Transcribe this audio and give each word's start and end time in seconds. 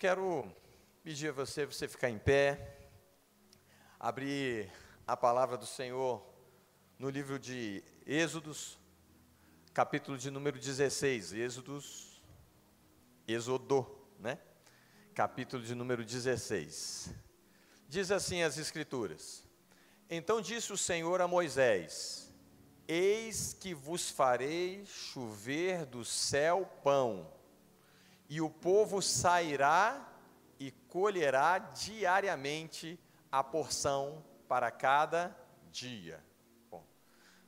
quero 0.00 0.50
pedir 1.04 1.28
a 1.28 1.32
você, 1.32 1.66
você 1.66 1.86
ficar 1.86 2.08
em 2.08 2.18
pé, 2.18 2.88
abrir 3.98 4.72
a 5.06 5.14
palavra 5.14 5.58
do 5.58 5.66
Senhor 5.66 6.24
no 6.98 7.10
livro 7.10 7.38
de 7.38 7.84
Êxodos, 8.06 8.78
capítulo 9.74 10.16
de 10.16 10.30
número 10.30 10.58
16, 10.58 11.34
Êxodos, 11.34 12.22
Êxodo, 13.28 13.86
né? 14.18 14.38
Capítulo 15.14 15.62
de 15.62 15.74
número 15.74 16.02
16. 16.02 17.14
Diz 17.86 18.10
assim 18.10 18.42
as 18.42 18.56
Escrituras: 18.56 19.44
Então 20.08 20.40
disse 20.40 20.72
o 20.72 20.78
Senhor 20.78 21.20
a 21.20 21.28
Moisés: 21.28 22.32
Eis 22.88 23.52
que 23.52 23.74
vos 23.74 24.08
farei 24.08 24.82
chover 24.86 25.84
do 25.84 26.06
céu 26.06 26.64
pão, 26.82 27.30
e 28.30 28.40
o 28.40 28.48
povo 28.48 29.02
sairá 29.02 30.08
e 30.60 30.70
colherá 30.70 31.58
diariamente 31.58 32.96
a 33.30 33.42
porção 33.42 34.24
para 34.46 34.70
cada 34.70 35.36
dia. 35.72 36.24
Bom, 36.70 36.86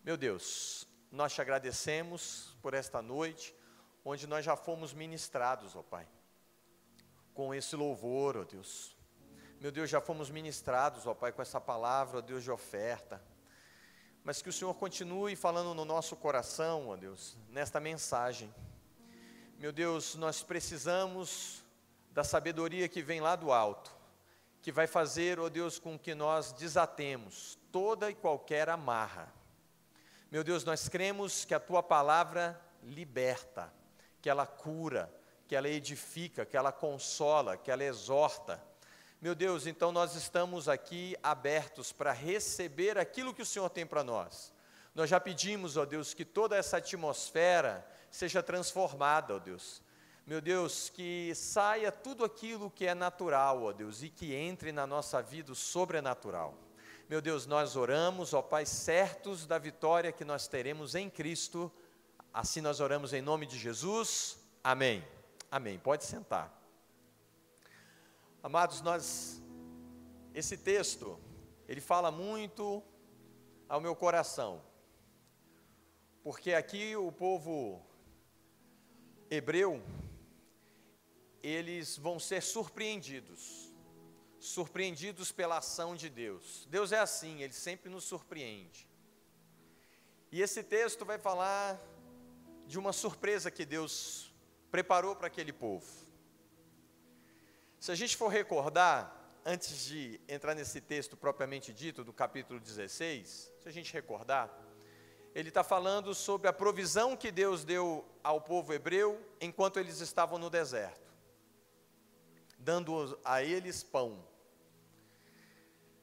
meu 0.03 0.17
Deus, 0.17 0.89
nós 1.11 1.33
te 1.33 1.41
agradecemos 1.41 2.59
por 2.61 2.75
esta 2.75 3.01
noite, 3.01 3.55
onde 4.05 4.27
nós 4.27 4.45
já 4.45 4.57
fomos 4.57 4.93
ministrados, 4.93 5.77
ó 5.77 5.85
Pai, 5.85 6.09
com 7.33 7.55
esse 7.55 7.77
louvor, 7.77 8.37
ó 8.37 8.45
Deus. 8.45 8.97
Meu 9.61 9.71
Deus, 9.71 9.89
já 9.89 10.01
fomos 10.01 10.31
ministrados, 10.31 11.07
ó 11.07 11.15
Pai, 11.15 11.31
com 11.31 11.41
essa 11.41 11.61
palavra, 11.61 12.19
ó 12.19 12.21
Deus, 12.21 12.43
de 12.43 12.51
oferta. 12.51 13.23
Mas 14.25 14.43
que 14.43 14.49
o 14.49 14.53
Senhor 14.53 14.75
continue 14.75 15.37
falando 15.37 15.75
no 15.75 15.85
nosso 15.85 16.17
coração, 16.17 16.89
ó 16.89 16.97
Deus, 16.97 17.37
nesta 17.51 17.79
mensagem. 17.79 18.53
Meu 19.63 19.71
Deus, 19.71 20.17
nós 20.17 20.43
precisamos 20.43 21.63
da 22.11 22.25
sabedoria 22.25 22.89
que 22.89 23.01
vem 23.01 23.21
lá 23.21 23.37
do 23.37 23.53
alto, 23.53 23.95
que 24.61 24.73
vai 24.73 24.89
fazer, 24.89 25.39
ó 25.39 25.45
oh 25.45 25.49
Deus, 25.49 25.79
com 25.79 25.97
que 25.97 26.17
nós 26.17 26.51
desatemos 26.51 27.57
toda 27.71 28.11
e 28.11 28.15
qualquer 28.17 28.69
amarra. 28.69 29.33
Meu 30.33 30.43
Deus, 30.43 30.65
nós 30.65 30.89
cremos 30.89 31.45
que 31.45 31.55
a 31.55 31.61
tua 31.61 31.81
palavra 31.81 32.61
liberta, 32.83 33.73
que 34.21 34.29
ela 34.29 34.49
cura, 34.49 35.09
que 35.47 35.55
ela 35.55 35.69
edifica, 35.69 36.45
que 36.45 36.57
ela 36.57 36.73
consola, 36.73 37.57
que 37.57 37.71
ela 37.71 37.85
exorta. 37.85 38.61
Meu 39.21 39.33
Deus, 39.33 39.69
então 39.69 39.93
nós 39.93 40.17
estamos 40.17 40.69
aqui 40.69 41.17
abertos 41.23 41.93
para 41.93 42.11
receber 42.11 42.99
aquilo 42.99 43.33
que 43.33 43.43
o 43.43 43.47
Senhor 43.47 43.71
tem 43.71 43.87
para 43.87 44.03
nós. 44.03 44.53
Nós 44.93 45.09
já 45.09 45.21
pedimos, 45.21 45.77
ó 45.77 45.85
Deus, 45.85 46.15
que 46.15 46.25
toda 46.25 46.57
essa 46.57 46.79
atmosfera 46.79 47.87
seja 48.13 48.41
transformada, 48.45 49.35
ó 49.35 49.39
Deus 49.41 49.83
meu 50.25 50.41
Deus, 50.41 50.89
que 50.89 51.35
saia 51.35 51.91
tudo 51.91 52.25
aquilo 52.25 52.71
que 52.71 52.87
é 52.87 52.95
natural, 52.95 53.65
ó 53.65 53.73
Deus, 53.73 54.05
e 54.05 54.09
que 54.09 54.33
entre 54.33 54.71
na 54.71 54.87
nossa 54.87 55.21
vida 55.21 55.51
o 55.51 55.55
sobrenatural. 55.55 56.57
Meu 57.09 57.21
Deus, 57.21 57.45
nós 57.45 57.75
oramos, 57.75 58.33
ó 58.33 58.41
Pai, 58.41 58.65
certos 58.65 59.47
da 59.47 59.59
vitória 59.59 60.13
que 60.13 60.25
nós 60.25 60.47
teremos 60.47 60.95
em 60.95 61.11
Cristo. 61.11 61.71
Assim 62.33 62.61
nós 62.61 62.79
oramos 62.79 63.13
em 63.13 63.21
nome 63.21 63.47
de 63.47 63.59
Jesus. 63.59 64.39
Amém. 64.63 65.05
Amém. 65.51 65.77
Pode 65.77 66.05
sentar. 66.05 66.57
Amados, 68.41 68.81
nós 68.81 69.43
esse 70.33 70.57
texto, 70.57 71.19
ele 71.69 71.81
fala 71.81 72.13
muito 72.13 72.81
ao 73.69 73.81
meu 73.81 73.97
coração. 73.97 74.63
Porque 76.23 76.55
aqui 76.55 76.95
o 76.97 77.11
povo 77.11 77.85
hebreu 79.35 79.83
eles 81.43 81.97
vão 81.97 82.19
ser 82.19 82.43
surpreendidos. 82.43 83.73
Surpreendidos 84.39 85.33
pela 85.33 85.59
ação 85.59 85.97
de 85.97 86.09
Deus. 86.09 86.67
Deus 86.71 86.93
é 86.93 86.99
assim, 86.99 87.43
ele 87.43 87.53
sempre 87.53 87.91
nos 87.91 88.05
surpreende. 88.05 88.89
E 90.31 90.41
esse 90.43 90.63
texto 90.63 91.05
vai 91.05 91.19
falar 91.19 91.81
de 92.67 92.79
uma 92.79 92.93
surpresa 92.93 93.51
que 93.51 93.65
Deus 93.65 94.33
preparou 94.71 95.17
para 95.17 95.27
aquele 95.27 95.53
povo. 95.53 95.87
Se 97.79 97.91
a 97.91 97.95
gente 97.95 98.17
for 98.17 98.29
recordar, 98.29 99.17
antes 99.45 99.85
de 99.87 100.21
entrar 100.29 100.55
nesse 100.55 100.81
texto 100.81 101.17
propriamente 101.17 101.73
dito, 101.73 102.05
do 102.05 102.13
capítulo 102.13 102.61
16, 102.61 103.53
se 103.61 103.69
a 103.69 103.73
gente 103.73 103.93
recordar, 103.93 104.49
ele 105.35 105.49
está 105.49 105.65
falando 105.65 106.15
sobre 106.15 106.49
a 106.49 106.53
provisão 106.53 107.17
que 107.17 107.31
Deus 107.31 107.65
deu 107.65 108.05
ao 108.23 108.41
povo 108.41 108.73
hebreu 108.73 109.21
enquanto 109.41 109.79
eles 109.79 110.01
estavam 110.01 110.39
no 110.39 110.51
deserto 110.51 111.13
dando 112.63 113.19
a 113.25 113.43
eles 113.43 113.83
pão. 113.83 114.25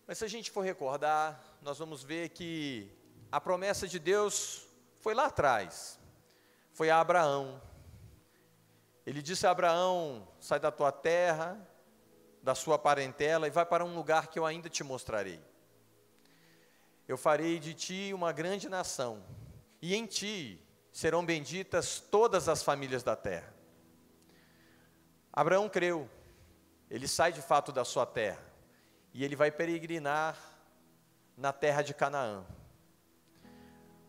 Mas 0.05 0.17
se 0.17 0.25
a 0.25 0.27
gente 0.27 0.51
for 0.51 0.61
recordar, 0.61 1.41
nós 1.61 1.77
vamos 1.77 2.03
ver 2.03 2.29
que 2.29 2.91
a 3.31 3.39
promessa 3.39 3.87
de 3.87 3.97
Deus 3.97 4.67
foi 4.95 5.13
lá 5.13 5.27
atrás, 5.27 5.99
foi 6.73 6.89
a 6.89 6.99
Abraão. 6.99 7.61
Ele 9.05 9.21
disse 9.21 9.47
a 9.47 9.51
Abraão: 9.51 10.27
sai 10.39 10.59
da 10.59 10.71
tua 10.71 10.91
terra, 10.91 11.57
da 12.43 12.55
sua 12.55 12.77
parentela 12.77 13.47
e 13.47 13.51
vai 13.51 13.65
para 13.65 13.85
um 13.85 13.95
lugar 13.95 14.27
que 14.27 14.37
eu 14.37 14.45
ainda 14.45 14.67
te 14.67 14.83
mostrarei. 14.83 15.39
Eu 17.09 17.17
farei 17.17 17.57
de 17.57 17.73
ti 17.73 18.11
uma 18.13 18.31
grande 18.31 18.69
nação, 18.69 19.23
e 19.81 19.95
em 19.95 20.05
ti 20.05 20.63
serão 20.91 21.25
benditas 21.25 21.99
todas 21.99 22.47
as 22.47 22.61
famílias 22.61 23.01
da 23.01 23.15
terra. 23.15 23.51
Abraão 25.33 25.67
creu, 25.67 26.07
ele 26.87 27.07
sai 27.07 27.31
de 27.31 27.41
fato 27.41 27.71
da 27.71 27.83
sua 27.83 28.05
terra 28.05 28.45
e 29.11 29.25
ele 29.25 29.35
vai 29.35 29.49
peregrinar 29.49 30.37
na 31.35 31.51
terra 31.51 31.81
de 31.81 31.95
Canaã. 31.95 32.45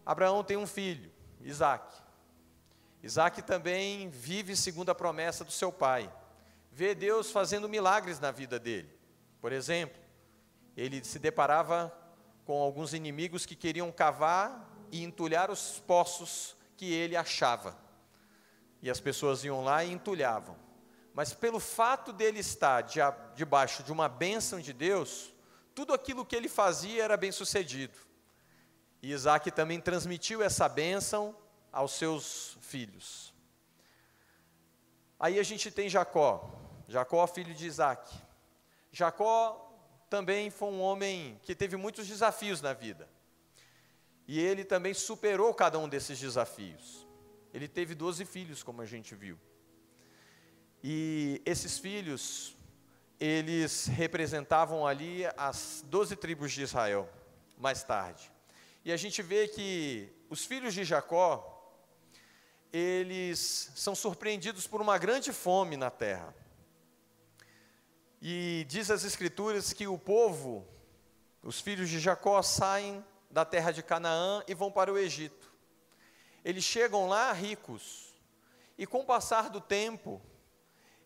Abraão 0.04 0.44
tem 0.44 0.58
um 0.58 0.66
filho, 0.66 1.10
Isaac. 1.40 1.96
Isaac 3.02 3.40
também 3.40 4.10
vive 4.10 4.54
segundo 4.54 4.90
a 4.90 4.94
promessa 4.94 5.42
do 5.42 5.50
seu 5.50 5.72
pai. 5.72 6.12
Vê 6.70 6.94
Deus 6.94 7.30
fazendo 7.30 7.66
milagres 7.66 8.20
na 8.20 8.30
vida 8.30 8.58
dele. 8.58 8.94
Por 9.40 9.52
exemplo, 9.52 9.98
ele 10.76 11.02
se 11.02 11.18
deparava 11.18 11.96
com 12.50 12.60
alguns 12.60 12.92
inimigos 12.92 13.46
que 13.46 13.54
queriam 13.54 13.92
cavar 13.92 14.68
e 14.90 15.04
entulhar 15.04 15.52
os 15.52 15.78
poços 15.86 16.56
que 16.76 16.92
ele 16.92 17.14
achava. 17.14 17.78
E 18.82 18.90
as 18.90 18.98
pessoas 18.98 19.44
iam 19.44 19.62
lá 19.62 19.84
e 19.84 19.92
entulhavam 19.92 20.56
mas 21.12 21.32
pelo 21.32 21.58
fato 21.58 22.12
dele 22.12 22.38
estar 22.38 22.82
debaixo 23.34 23.82
de 23.82 23.92
uma 23.92 24.08
bênção 24.08 24.60
de 24.60 24.72
Deus, 24.72 25.32
tudo 25.74 25.92
aquilo 25.92 26.24
que 26.24 26.36
ele 26.36 26.48
fazia 26.48 27.04
era 27.04 27.16
bem 27.16 27.32
sucedido. 27.32 27.98
E 29.02 29.12
Isaac 29.12 29.50
também 29.50 29.80
transmitiu 29.80 30.42
essa 30.42 30.68
bênção 30.68 31.36
aos 31.72 31.92
seus 31.92 32.56
filhos. 32.60 33.34
Aí 35.18 35.38
a 35.38 35.42
gente 35.42 35.70
tem 35.70 35.88
Jacó, 35.88 36.50
Jacó, 36.88 37.26
filho 37.26 37.54
de 37.54 37.66
Isaac. 37.66 38.14
Jacó 38.92 39.69
também 40.10 40.50
foi 40.50 40.68
um 40.68 40.80
homem 40.80 41.40
que 41.44 41.54
teve 41.54 41.76
muitos 41.76 42.08
desafios 42.08 42.60
na 42.60 42.72
vida. 42.72 43.08
E 44.26 44.40
ele 44.40 44.64
também 44.64 44.92
superou 44.92 45.54
cada 45.54 45.78
um 45.78 45.88
desses 45.88 46.18
desafios. 46.18 47.06
Ele 47.54 47.68
teve 47.68 47.94
doze 47.94 48.24
filhos, 48.24 48.62
como 48.62 48.82
a 48.82 48.86
gente 48.86 49.14
viu. 49.14 49.38
E 50.82 51.40
esses 51.46 51.78
filhos, 51.78 52.56
eles 53.20 53.86
representavam 53.86 54.84
ali 54.84 55.24
as 55.36 55.84
doze 55.86 56.16
tribos 56.16 56.52
de 56.52 56.62
Israel, 56.62 57.08
mais 57.56 57.84
tarde. 57.84 58.32
E 58.84 58.90
a 58.90 58.96
gente 58.96 59.22
vê 59.22 59.46
que 59.46 60.12
os 60.28 60.44
filhos 60.44 60.74
de 60.74 60.82
Jacó, 60.84 61.56
eles 62.72 63.70
são 63.76 63.94
surpreendidos 63.94 64.66
por 64.66 64.80
uma 64.80 64.98
grande 64.98 65.32
fome 65.32 65.76
na 65.76 65.90
terra. 65.90 66.34
E 68.20 68.66
diz 68.68 68.90
as 68.90 69.04
escrituras 69.04 69.72
que 69.72 69.86
o 69.86 69.98
povo, 69.98 70.66
os 71.42 71.60
filhos 71.60 71.88
de 71.88 71.98
Jacó, 71.98 72.42
saem 72.42 73.04
da 73.30 73.44
terra 73.44 73.70
de 73.70 73.82
Canaã 73.82 74.42
e 74.46 74.54
vão 74.54 74.70
para 74.70 74.92
o 74.92 74.98
Egito. 74.98 75.50
Eles 76.44 76.64
chegam 76.64 77.08
lá 77.08 77.32
ricos, 77.32 78.14
e 78.76 78.86
com 78.86 79.00
o 79.00 79.06
passar 79.06 79.48
do 79.48 79.60
tempo, 79.60 80.20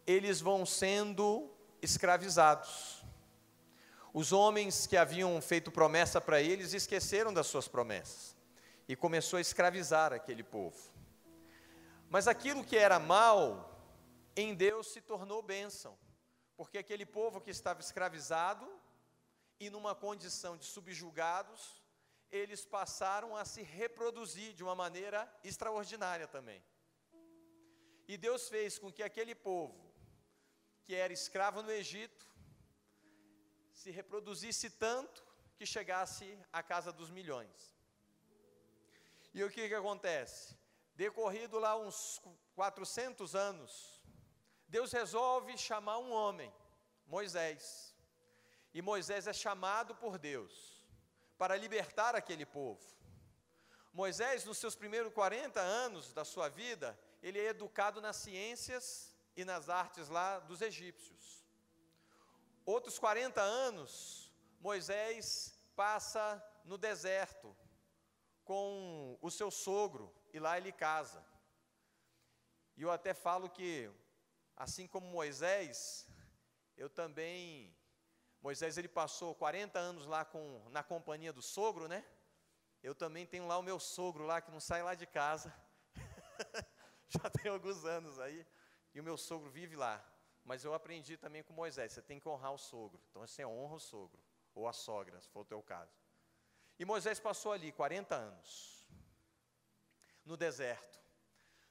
eles 0.07 0.41
vão 0.41 0.65
sendo 0.65 1.51
escravizados. 1.81 3.05
Os 4.13 4.33
homens 4.33 4.87
que 4.87 4.97
haviam 4.97 5.41
feito 5.41 5.71
promessa 5.71 6.21
para 6.21 6.41
eles 6.41 6.73
esqueceram 6.73 7.33
das 7.33 7.47
suas 7.47 7.67
promessas 7.67 8.37
e 8.89 8.95
começou 8.95 9.39
a 9.39 9.41
escravizar 9.41 10.13
aquele 10.13 10.43
povo. 10.43 10.79
Mas 12.09 12.29
aquilo 12.29 12.63
que 12.63 12.77
era 12.77 12.99
mal 12.99 13.71
em 14.37 14.55
Deus 14.55 14.93
se 14.93 15.01
tornou 15.01 15.43
bênção, 15.43 15.97
porque 16.57 16.79
aquele 16.79 17.07
povo 17.07 17.41
que 17.41 17.51
estava 17.51 17.81
escravizado 17.81 18.67
e 19.59 19.71
numa 19.71 19.95
condição 19.95 20.57
de 20.57 20.65
subjugados, 20.65 21.83
eles 22.31 22.65
passaram 22.65 23.37
a 23.37 23.45
se 23.45 23.63
reproduzir 23.63 24.53
de 24.55 24.63
uma 24.63 24.75
maneira 24.75 25.33
extraordinária 25.43 26.27
também. 26.27 26.63
E 28.07 28.17
Deus 28.17 28.49
fez 28.49 28.79
com 28.79 28.93
que 28.93 29.03
aquele 29.03 29.35
povo 29.35 29.85
que 30.85 30.95
era 30.95 31.13
escravo 31.13 31.63
no 31.63 31.73
Egito, 31.73 32.27
se 33.73 33.91
reproduzisse 33.91 34.71
tanto 34.71 35.25
que 35.57 35.67
chegasse 35.67 36.39
à 36.53 36.63
casa 36.63 36.93
dos 36.93 37.11
milhões. 37.11 37.73
E 39.33 39.43
o 39.43 39.51
que, 39.51 39.69
que 39.69 39.75
acontece? 39.75 40.57
Decorrido 40.95 41.59
lá 41.59 41.77
uns 41.77 42.21
400 42.55 43.35
anos, 43.35 43.94
Deus 44.77 44.91
resolve 44.91 45.57
chamar 45.57 45.99
um 45.99 46.11
homem, 46.11 46.53
Moisés. 47.07 47.95
E 48.77 48.83
Moisés 48.83 49.29
é 49.29 49.33
chamado 49.33 49.95
por 49.95 50.19
Deus 50.19 50.83
para 51.39 51.57
libertar 51.57 52.17
aquele 52.17 52.45
povo. 52.45 52.85
Moisés, 53.93 54.45
nos 54.45 54.59
seus 54.59 54.75
primeiros 54.75 55.13
40 55.13 55.61
anos 55.61 56.13
da 56.13 56.25
sua 56.25 56.49
vida, 56.49 56.99
ele 57.23 57.39
é 57.39 57.51
educado 57.51 58.01
nas 58.01 58.17
ciências 58.17 59.15
e 59.37 59.45
nas 59.45 59.69
artes 59.69 60.09
lá 60.09 60.41
dos 60.41 60.61
egípcios. 60.61 61.47
Outros 62.67 62.99
40 62.99 63.41
anos, 63.41 64.29
Moisés 64.59 65.57
passa 65.77 66.45
no 66.65 66.77
deserto 66.77 67.57
com 68.45 69.17
o 69.23 69.31
seu 69.31 69.53
sogro 69.53 70.13
e 70.33 70.41
lá 70.41 70.59
ele 70.59 70.73
casa. 70.73 71.25
E 72.77 72.83
eu 72.83 72.91
até 72.91 73.15
falo 73.15 73.49
que, 73.49 73.89
assim 74.57 74.87
como 74.87 75.07
Moisés, 75.07 76.07
eu 76.77 76.89
também. 76.89 77.75
Moisés 78.41 78.77
ele 78.77 78.89
passou 78.89 79.35
40 79.35 79.79
anos 79.79 80.07
lá 80.07 80.25
com, 80.25 80.69
na 80.71 80.83
companhia 80.83 81.33
do 81.33 81.41
sogro, 81.41 81.89
né? 81.89 82.05
Eu 82.83 82.95
também 82.95 83.25
tenho 83.27 83.47
lá 83.47 83.57
o 83.59 83.63
meu 83.63 83.81
sogro 83.81 84.25
lá 84.25 84.41
que 84.41 84.51
não 84.51 84.61
sai 84.61 84.83
lá 84.83 84.95
de 84.95 85.07
casa. 85.07 85.55
Já 87.09 87.31
tem 87.31 87.51
alguns 87.51 87.85
anos 87.85 88.19
aí. 88.21 88.47
E 88.93 89.01
o 89.01 89.05
meu 89.05 89.17
sogro 89.17 89.51
vive 89.51 89.77
lá. 89.77 90.05
Mas 90.45 90.63
eu 90.63 90.75
aprendi 90.75 91.17
também 91.17 91.43
com 91.43 91.55
Moisés, 91.55 91.93
você 91.93 92.03
tem 92.03 92.21
que 92.21 92.29
honrar 92.29 92.53
o 92.53 92.59
sogro. 92.59 93.01
Então 93.11 93.27
você 93.27 93.45
honra 93.47 93.77
o 93.77 93.81
sogro, 93.81 94.23
ou 94.55 94.69
a 94.69 94.73
sogra, 94.75 95.19
se 95.21 95.29
for 95.31 95.41
o 95.41 95.45
teu 95.45 95.63
caso. 95.63 95.97
E 96.79 96.85
Moisés 96.85 97.19
passou 97.19 97.53
ali 97.53 97.73
40 97.73 98.15
anos, 98.15 98.85
no 100.25 100.37
deserto. 100.37 101.01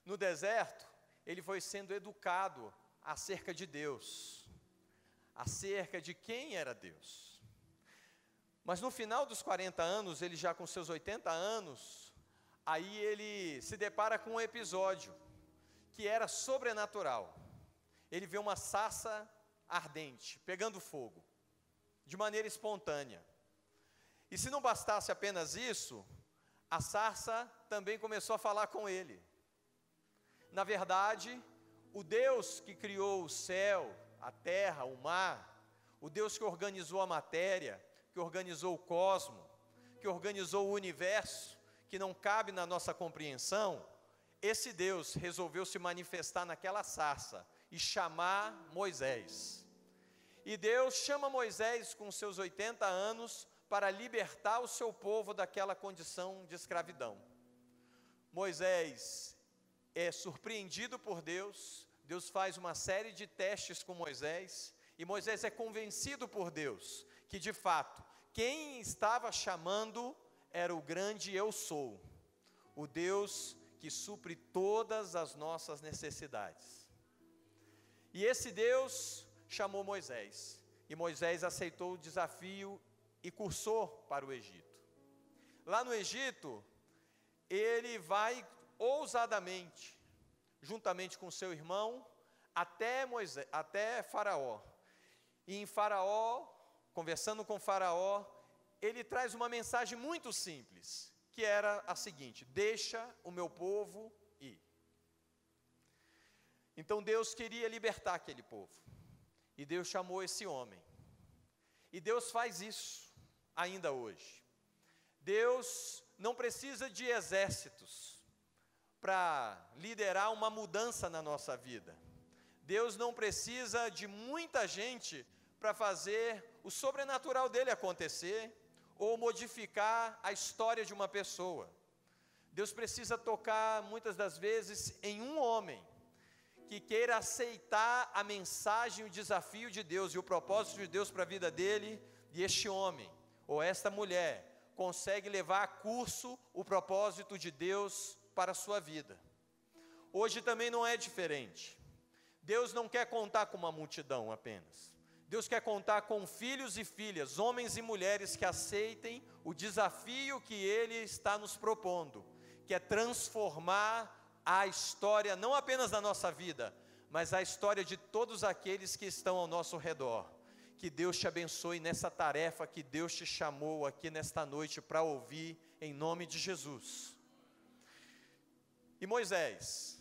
No 0.03 0.18
deserto, 0.18 0.88
ele 1.25 1.42
foi 1.42 1.62
sendo 1.62 1.94
educado 1.94 2.74
acerca 3.02 3.54
de 3.54 3.66
Deus, 3.66 4.48
acerca 5.34 6.02
de 6.02 6.14
quem 6.14 6.56
era 6.56 6.74
Deus. 6.74 7.42
Mas 8.64 8.80
no 8.80 8.90
final 8.90 9.25
dos 9.25 9.42
40 9.42 9.84
anos, 9.84 10.22
ele 10.22 10.36
já 10.36 10.54
com 10.54 10.66
seus 10.66 10.90
80 10.90 11.30
anos, 11.30 12.14
aí 12.66 12.98
ele 12.98 13.62
se 13.62 13.75
depara 13.75 14.18
com 14.18 14.31
um 14.31 14.42
episódio 14.42 15.14
que 15.92 16.08
era 16.08 16.28
sobrenatural. 16.28 17.38
Ele 18.10 18.25
vê 18.25 18.38
uma 18.38 18.56
sarça 18.56 19.30
ardente, 19.68 20.40
pegando 20.40 20.80
fogo, 20.80 21.24
de 22.06 22.16
maneira 22.16 22.48
espontânea. 22.48 23.24
E 24.31 24.38
se 24.38 24.50
não 24.50 24.62
bastasse 24.62 25.12
apenas 25.12 25.56
isso, 25.56 26.06
a 26.70 26.81
sarça 26.81 27.52
também 27.70 28.00
começou 28.00 28.36
a 28.36 28.40
falar 28.40 28.68
com 28.68 28.88
ele. 28.88 29.22
Na 30.53 30.63
verdade, 30.63 31.41
o 31.91 32.03
Deus 32.03 32.59
que 32.59 32.75
criou 32.75 33.23
o 33.23 33.29
céu, 33.29 33.94
a 34.21 34.31
terra, 34.31 34.85
o 34.85 34.95
mar, 34.97 35.38
o 36.00 36.11
Deus 36.11 36.38
que 36.38 36.44
organizou 36.44 37.01
a 37.01 37.07
matéria, 37.07 37.83
que 38.11 38.19
organizou 38.19 38.75
o 38.75 38.77
cosmo, 38.77 39.50
que 40.00 40.07
organizou 40.07 40.67
o 40.67 40.73
universo, 40.73 41.57
que 41.89 41.97
não 41.97 42.13
cabe 42.13 42.51
na 42.51 42.67
nossa 42.67 42.94
compreensão, 42.94 43.83
esse 44.44 44.71
Deus 44.73 45.15
resolveu 45.15 45.65
se 45.65 45.79
manifestar 45.79 46.45
naquela 46.45 46.83
sarça 46.83 47.47
e 47.71 47.79
chamar 47.79 48.51
Moisés. 48.71 49.65
E 50.45 50.55
Deus 50.55 50.94
chama 50.95 51.31
Moisés 51.31 51.95
com 51.95 52.11
seus 52.11 52.38
80 52.38 52.85
anos 52.85 53.47
para 53.69 53.89
libertar 53.89 54.59
o 54.59 54.67
seu 54.67 54.94
povo 54.94 55.33
daquela 55.33 55.73
condição 55.73 56.45
de 56.45 56.53
escravidão. 56.53 57.17
Moisés 58.31 59.32
é 59.95 60.12
surpreendido 60.12 60.98
por 61.00 61.22
Deus, 61.22 61.88
Deus 62.06 62.30
faz 62.30 62.57
uma 62.57 62.75
série 62.75 63.12
de 63.12 63.25
testes 63.28 63.84
com 63.84 63.94
Moisés, 63.94 64.74
e 64.98 65.06
Moisés 65.06 65.44
é 65.44 65.50
convencido 65.50 66.28
por 66.28 66.51
Deus 66.51 67.06
que 67.34 67.40
de 67.40 67.51
fato 67.51 68.04
quem 68.31 68.80
estava 68.80 69.31
chamando 69.31 70.16
era 70.51 70.75
o 70.75 70.80
grande 70.80 71.36
Eu 71.36 71.51
Sou, 71.51 72.00
o 72.75 72.86
Deus 72.86 73.57
que 73.80 73.90
supre 73.90 74.36
todas 74.36 75.16
as 75.16 75.34
nossas 75.34 75.81
necessidades. 75.81 76.88
E 78.13 78.24
esse 78.24 78.51
Deus 78.51 79.25
chamou 79.48 79.84
Moisés, 79.84 80.62
e 80.88 80.96
Moisés 80.96 81.44
aceitou 81.44 81.94
o 81.94 81.98
desafio 81.98 82.80
e 83.24 83.31
cursou 83.31 83.88
para 84.07 84.24
o 84.24 84.31
Egito. 84.31 84.78
Lá 85.66 85.84
no 85.84 85.92
Egito, 85.92 86.63
ele 87.50 87.98
vai 87.98 88.48
ousadamente, 88.78 89.98
juntamente 90.62 91.18
com 91.18 91.30
seu 91.31 91.52
irmão, 91.54 92.06
até, 92.54 93.06
Moisés, 93.06 93.48
até 93.52 94.04
Faraó. 94.04 94.62
E 95.48 95.58
em 95.58 95.66
Faraó, 95.66 96.48
conversando 96.94 97.44
com 97.44 97.60
Faraó, 97.60 98.25
ele 98.81 99.04
traz 99.04 99.34
uma 99.34 99.50
mensagem 99.50 99.98
muito 99.98 100.31
simples, 100.31 101.12
que 101.31 101.44
era 101.44 101.84
a 101.88 101.96
seguinte: 101.96 102.46
Deixa 102.46 103.04
o 103.24 103.31
meu 103.31 103.50
povo 103.50 104.14
ir. 104.40 104.62
Então 106.75 107.02
Deus 107.02 107.34
queria 107.34 107.68
libertar 107.68 108.16
aquele 108.16 108.44
povo, 108.44 108.74
e 109.58 109.66
Deus 109.66 109.88
chamou 109.88 110.24
esse 110.24 110.46
homem, 110.46 110.81
e 111.92 112.00
Deus 112.00 112.31
faz 112.31 112.62
isso 112.62 113.14
ainda 113.56 113.92
hoje. 113.92 114.44
Deus 115.20 116.04
não 116.18 116.36
precisa 116.36 116.90
de 116.90 117.06
exércitos 117.06 118.12
para 119.03 119.61
liderar 119.75 120.31
uma 120.31 120.50
mudança 120.50 121.09
na 121.09 121.21
nossa 121.21 121.57
vida. 121.57 121.94
Deus 122.61 122.95
não 122.95 123.13
precisa 123.13 123.89
de 123.89 124.07
muita 124.07 124.65
gente 124.65 125.27
para 125.59 125.73
fazer 125.73 126.41
o 126.63 126.71
sobrenatural 126.71 127.50
dele 127.50 127.69
acontecer 127.69 128.41
ou 128.97 129.17
modificar 129.17 130.17
a 130.23 130.31
história 130.31 130.85
de 130.85 130.94
uma 130.94 131.09
pessoa. 131.09 131.69
Deus 132.53 132.72
precisa 132.72 133.17
tocar 133.17 133.81
muitas 133.83 134.15
das 134.15 134.38
vezes 134.38 134.98
em 135.03 135.22
um 135.22 135.38
homem 135.38 135.86
que 136.69 136.79
queira 136.79 137.17
aceitar 137.17 138.10
a 138.13 138.24
mensagem, 138.24 139.03
o 139.03 139.10
desafio 139.10 139.69
de 139.69 139.83
Deus 139.83 140.13
e 140.13 140.17
o 140.17 140.24
propósito 140.24 140.77
de 140.77 140.88
Deus 140.88 141.12
para 141.12 141.24
a 141.24 141.33
vida 141.36 141.51
dele, 141.51 142.01
e 142.31 142.41
este 142.41 142.69
homem 142.69 143.12
ou 143.45 143.62
esta 143.62 143.91
mulher 143.91 144.33
consegue 144.77 145.27
levar 145.27 145.63
a 145.63 145.67
curso 145.67 146.39
o 146.53 146.63
propósito 146.63 147.38
de 147.38 147.51
Deus 147.51 148.17
para 148.34 148.52
a 148.52 148.56
sua 148.56 148.80
vida. 148.80 149.20
Hoje 150.12 150.42
também 150.42 150.70
não 150.70 150.86
é 150.86 150.96
diferente. 150.98 151.78
Deus 152.42 152.74
não 152.74 152.90
quer 152.90 153.06
contar 153.06 153.46
com 153.48 153.58
uma 153.58 153.72
multidão 153.72 154.32
apenas. 154.32 154.94
Deus 155.28 155.48
quer 155.48 155.62
contar 155.62 156.04
com 156.04 156.28
filhos 156.28 156.78
e 156.78 156.84
filhas, 156.84 157.40
homens 157.40 157.78
e 157.78 157.82
mulheres 157.82 158.36
que 158.36 158.46
aceitem 158.46 159.24
o 159.44 159.54
desafio 159.54 160.40
que 160.42 160.54
Ele 160.54 160.96
está 160.96 161.38
nos 161.38 161.58
propondo, 161.58 162.24
que 162.68 162.74
é 162.74 162.80
transformar 162.80 164.42
a 164.46 164.68
história, 164.68 165.36
não 165.36 165.54
apenas 165.56 165.90
da 165.90 166.00
nossa 166.02 166.32
vida, 166.32 166.72
mas 167.10 167.34
a 167.34 167.42
história 167.42 167.84
de 167.84 167.98
todos 167.98 168.44
aqueles 168.44 168.96
que 168.96 169.06
estão 169.06 169.38
ao 169.38 169.48
nosso 169.48 169.78
redor. 169.78 170.30
Que 170.78 170.90
Deus 170.90 171.18
te 171.18 171.28
abençoe 171.28 171.80
nessa 171.80 172.12
tarefa 172.12 172.68
que 172.68 172.84
Deus 172.84 173.16
te 173.16 173.25
chamou 173.25 173.86
aqui 173.86 174.12
nesta 174.12 174.46
noite 174.46 174.82
para 174.82 175.02
ouvir, 175.02 175.58
em 175.80 175.94
nome 175.94 176.25
de 176.25 176.38
Jesus. 176.38 177.16
E 179.03 179.05
Moisés, 179.05 180.00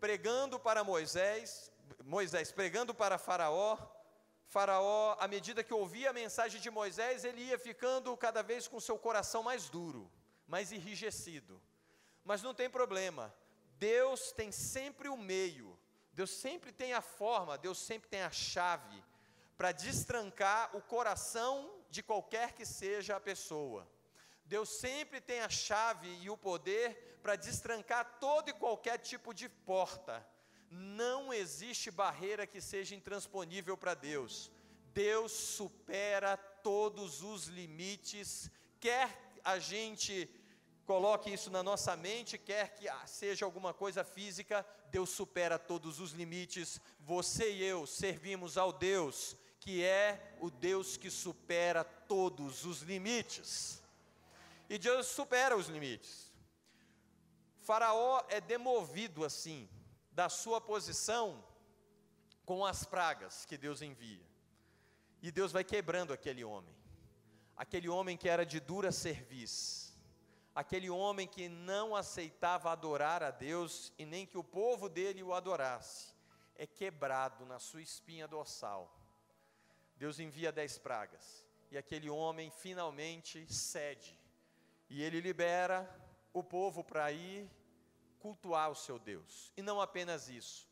pregando 0.00 0.58
para 0.58 0.82
Moisés, 0.82 1.70
Moisés 2.02 2.50
pregando 2.50 2.92
para 2.92 3.18
Faraó, 3.18 3.78
Faraó, 4.48 5.16
à 5.20 5.28
medida 5.28 5.62
que 5.62 5.72
ouvia 5.72 6.10
a 6.10 6.12
mensagem 6.12 6.60
de 6.60 6.72
Moisés, 6.72 7.22
ele 7.22 7.40
ia 7.40 7.56
ficando 7.56 8.16
cada 8.16 8.42
vez 8.42 8.66
com 8.66 8.80
seu 8.80 8.98
coração 8.98 9.44
mais 9.44 9.68
duro, 9.68 10.10
mais 10.48 10.72
enrijecido. 10.72 11.62
Mas 12.24 12.42
não 12.42 12.52
tem 12.52 12.68
problema, 12.68 13.32
Deus 13.78 14.32
tem 14.32 14.50
sempre 14.50 15.08
o 15.08 15.16
meio, 15.16 15.78
Deus 16.12 16.30
sempre 16.30 16.72
tem 16.72 16.94
a 16.94 17.00
forma, 17.00 17.56
Deus 17.56 17.78
sempre 17.78 18.08
tem 18.08 18.22
a 18.22 18.32
chave 18.32 19.04
para 19.56 19.70
destrancar 19.70 20.76
o 20.76 20.82
coração 20.82 21.70
de 21.88 22.02
qualquer 22.02 22.54
que 22.54 22.66
seja 22.66 23.14
a 23.14 23.20
pessoa. 23.20 23.88
Deus 24.44 24.68
sempre 24.70 25.20
tem 25.20 25.42
a 25.42 25.48
chave 25.48 26.08
e 26.22 26.28
o 26.28 26.36
poder 26.36 27.17
para 27.28 27.36
destrancar 27.36 28.16
todo 28.18 28.48
e 28.48 28.54
qualquer 28.54 28.96
tipo 28.96 29.34
de 29.34 29.50
porta 29.50 30.26
não 30.70 31.30
existe 31.30 31.90
barreira 31.90 32.46
que 32.46 32.58
seja 32.58 32.94
intransponível 32.94 33.76
para 33.76 33.92
Deus. 33.92 34.50
Deus 34.94 35.30
supera 35.30 36.38
todos 36.38 37.22
os 37.22 37.44
limites, 37.48 38.50
quer 38.80 39.10
a 39.44 39.58
gente 39.58 40.26
Coloque 40.86 41.30
isso 41.30 41.50
na 41.50 41.62
nossa 41.62 41.94
mente, 41.94 42.38
quer 42.38 42.74
que 42.74 42.86
seja 43.04 43.44
alguma 43.44 43.74
coisa 43.74 44.02
física, 44.02 44.64
Deus 44.90 45.10
supera 45.10 45.58
todos 45.58 46.00
os 46.00 46.12
limites. 46.12 46.80
Você 47.00 47.52
e 47.52 47.62
eu 47.62 47.86
servimos 47.86 48.56
ao 48.56 48.72
Deus 48.72 49.36
que 49.60 49.84
é 49.84 50.34
o 50.40 50.48
Deus 50.50 50.96
que 50.96 51.10
supera 51.10 51.84
todos 51.84 52.64
os 52.64 52.80
limites. 52.80 53.82
E 54.66 54.78
Deus 54.78 55.08
supera 55.08 55.54
os 55.54 55.66
limites. 55.66 56.27
Faraó 57.68 58.24
é 58.30 58.40
demovido 58.40 59.26
assim 59.26 59.68
da 60.10 60.30
sua 60.30 60.58
posição 60.58 61.44
com 62.46 62.64
as 62.64 62.86
pragas 62.86 63.44
que 63.44 63.58
Deus 63.58 63.82
envia. 63.82 64.26
E 65.20 65.30
Deus 65.30 65.52
vai 65.52 65.62
quebrando 65.62 66.14
aquele 66.14 66.42
homem. 66.42 66.74
Aquele 67.54 67.86
homem 67.86 68.16
que 68.16 68.26
era 68.26 68.46
de 68.46 68.58
dura 68.58 68.90
serviço. 68.90 69.94
Aquele 70.54 70.88
homem 70.88 71.28
que 71.28 71.46
não 71.46 71.94
aceitava 71.94 72.72
adorar 72.72 73.22
a 73.22 73.30
Deus 73.30 73.92
e 73.98 74.06
nem 74.06 74.24
que 74.24 74.38
o 74.38 74.42
povo 74.42 74.88
dele 74.88 75.22
o 75.22 75.34
adorasse. 75.34 76.14
É 76.56 76.66
quebrado 76.66 77.44
na 77.44 77.58
sua 77.58 77.82
espinha 77.82 78.26
dorsal. 78.26 78.90
Deus 79.94 80.18
envia 80.18 80.50
dez 80.50 80.78
pragas. 80.78 81.44
E 81.70 81.76
aquele 81.76 82.08
homem 82.08 82.50
finalmente 82.50 83.46
cede. 83.52 84.18
E 84.88 85.02
ele 85.02 85.20
libera 85.20 85.86
o 86.32 86.42
povo 86.42 86.82
para 86.82 87.12
ir 87.12 87.57
cultuar 88.18 88.70
o 88.70 88.74
seu 88.74 88.98
Deus. 88.98 89.52
E 89.56 89.62
não 89.62 89.80
apenas 89.80 90.28
isso 90.28 90.68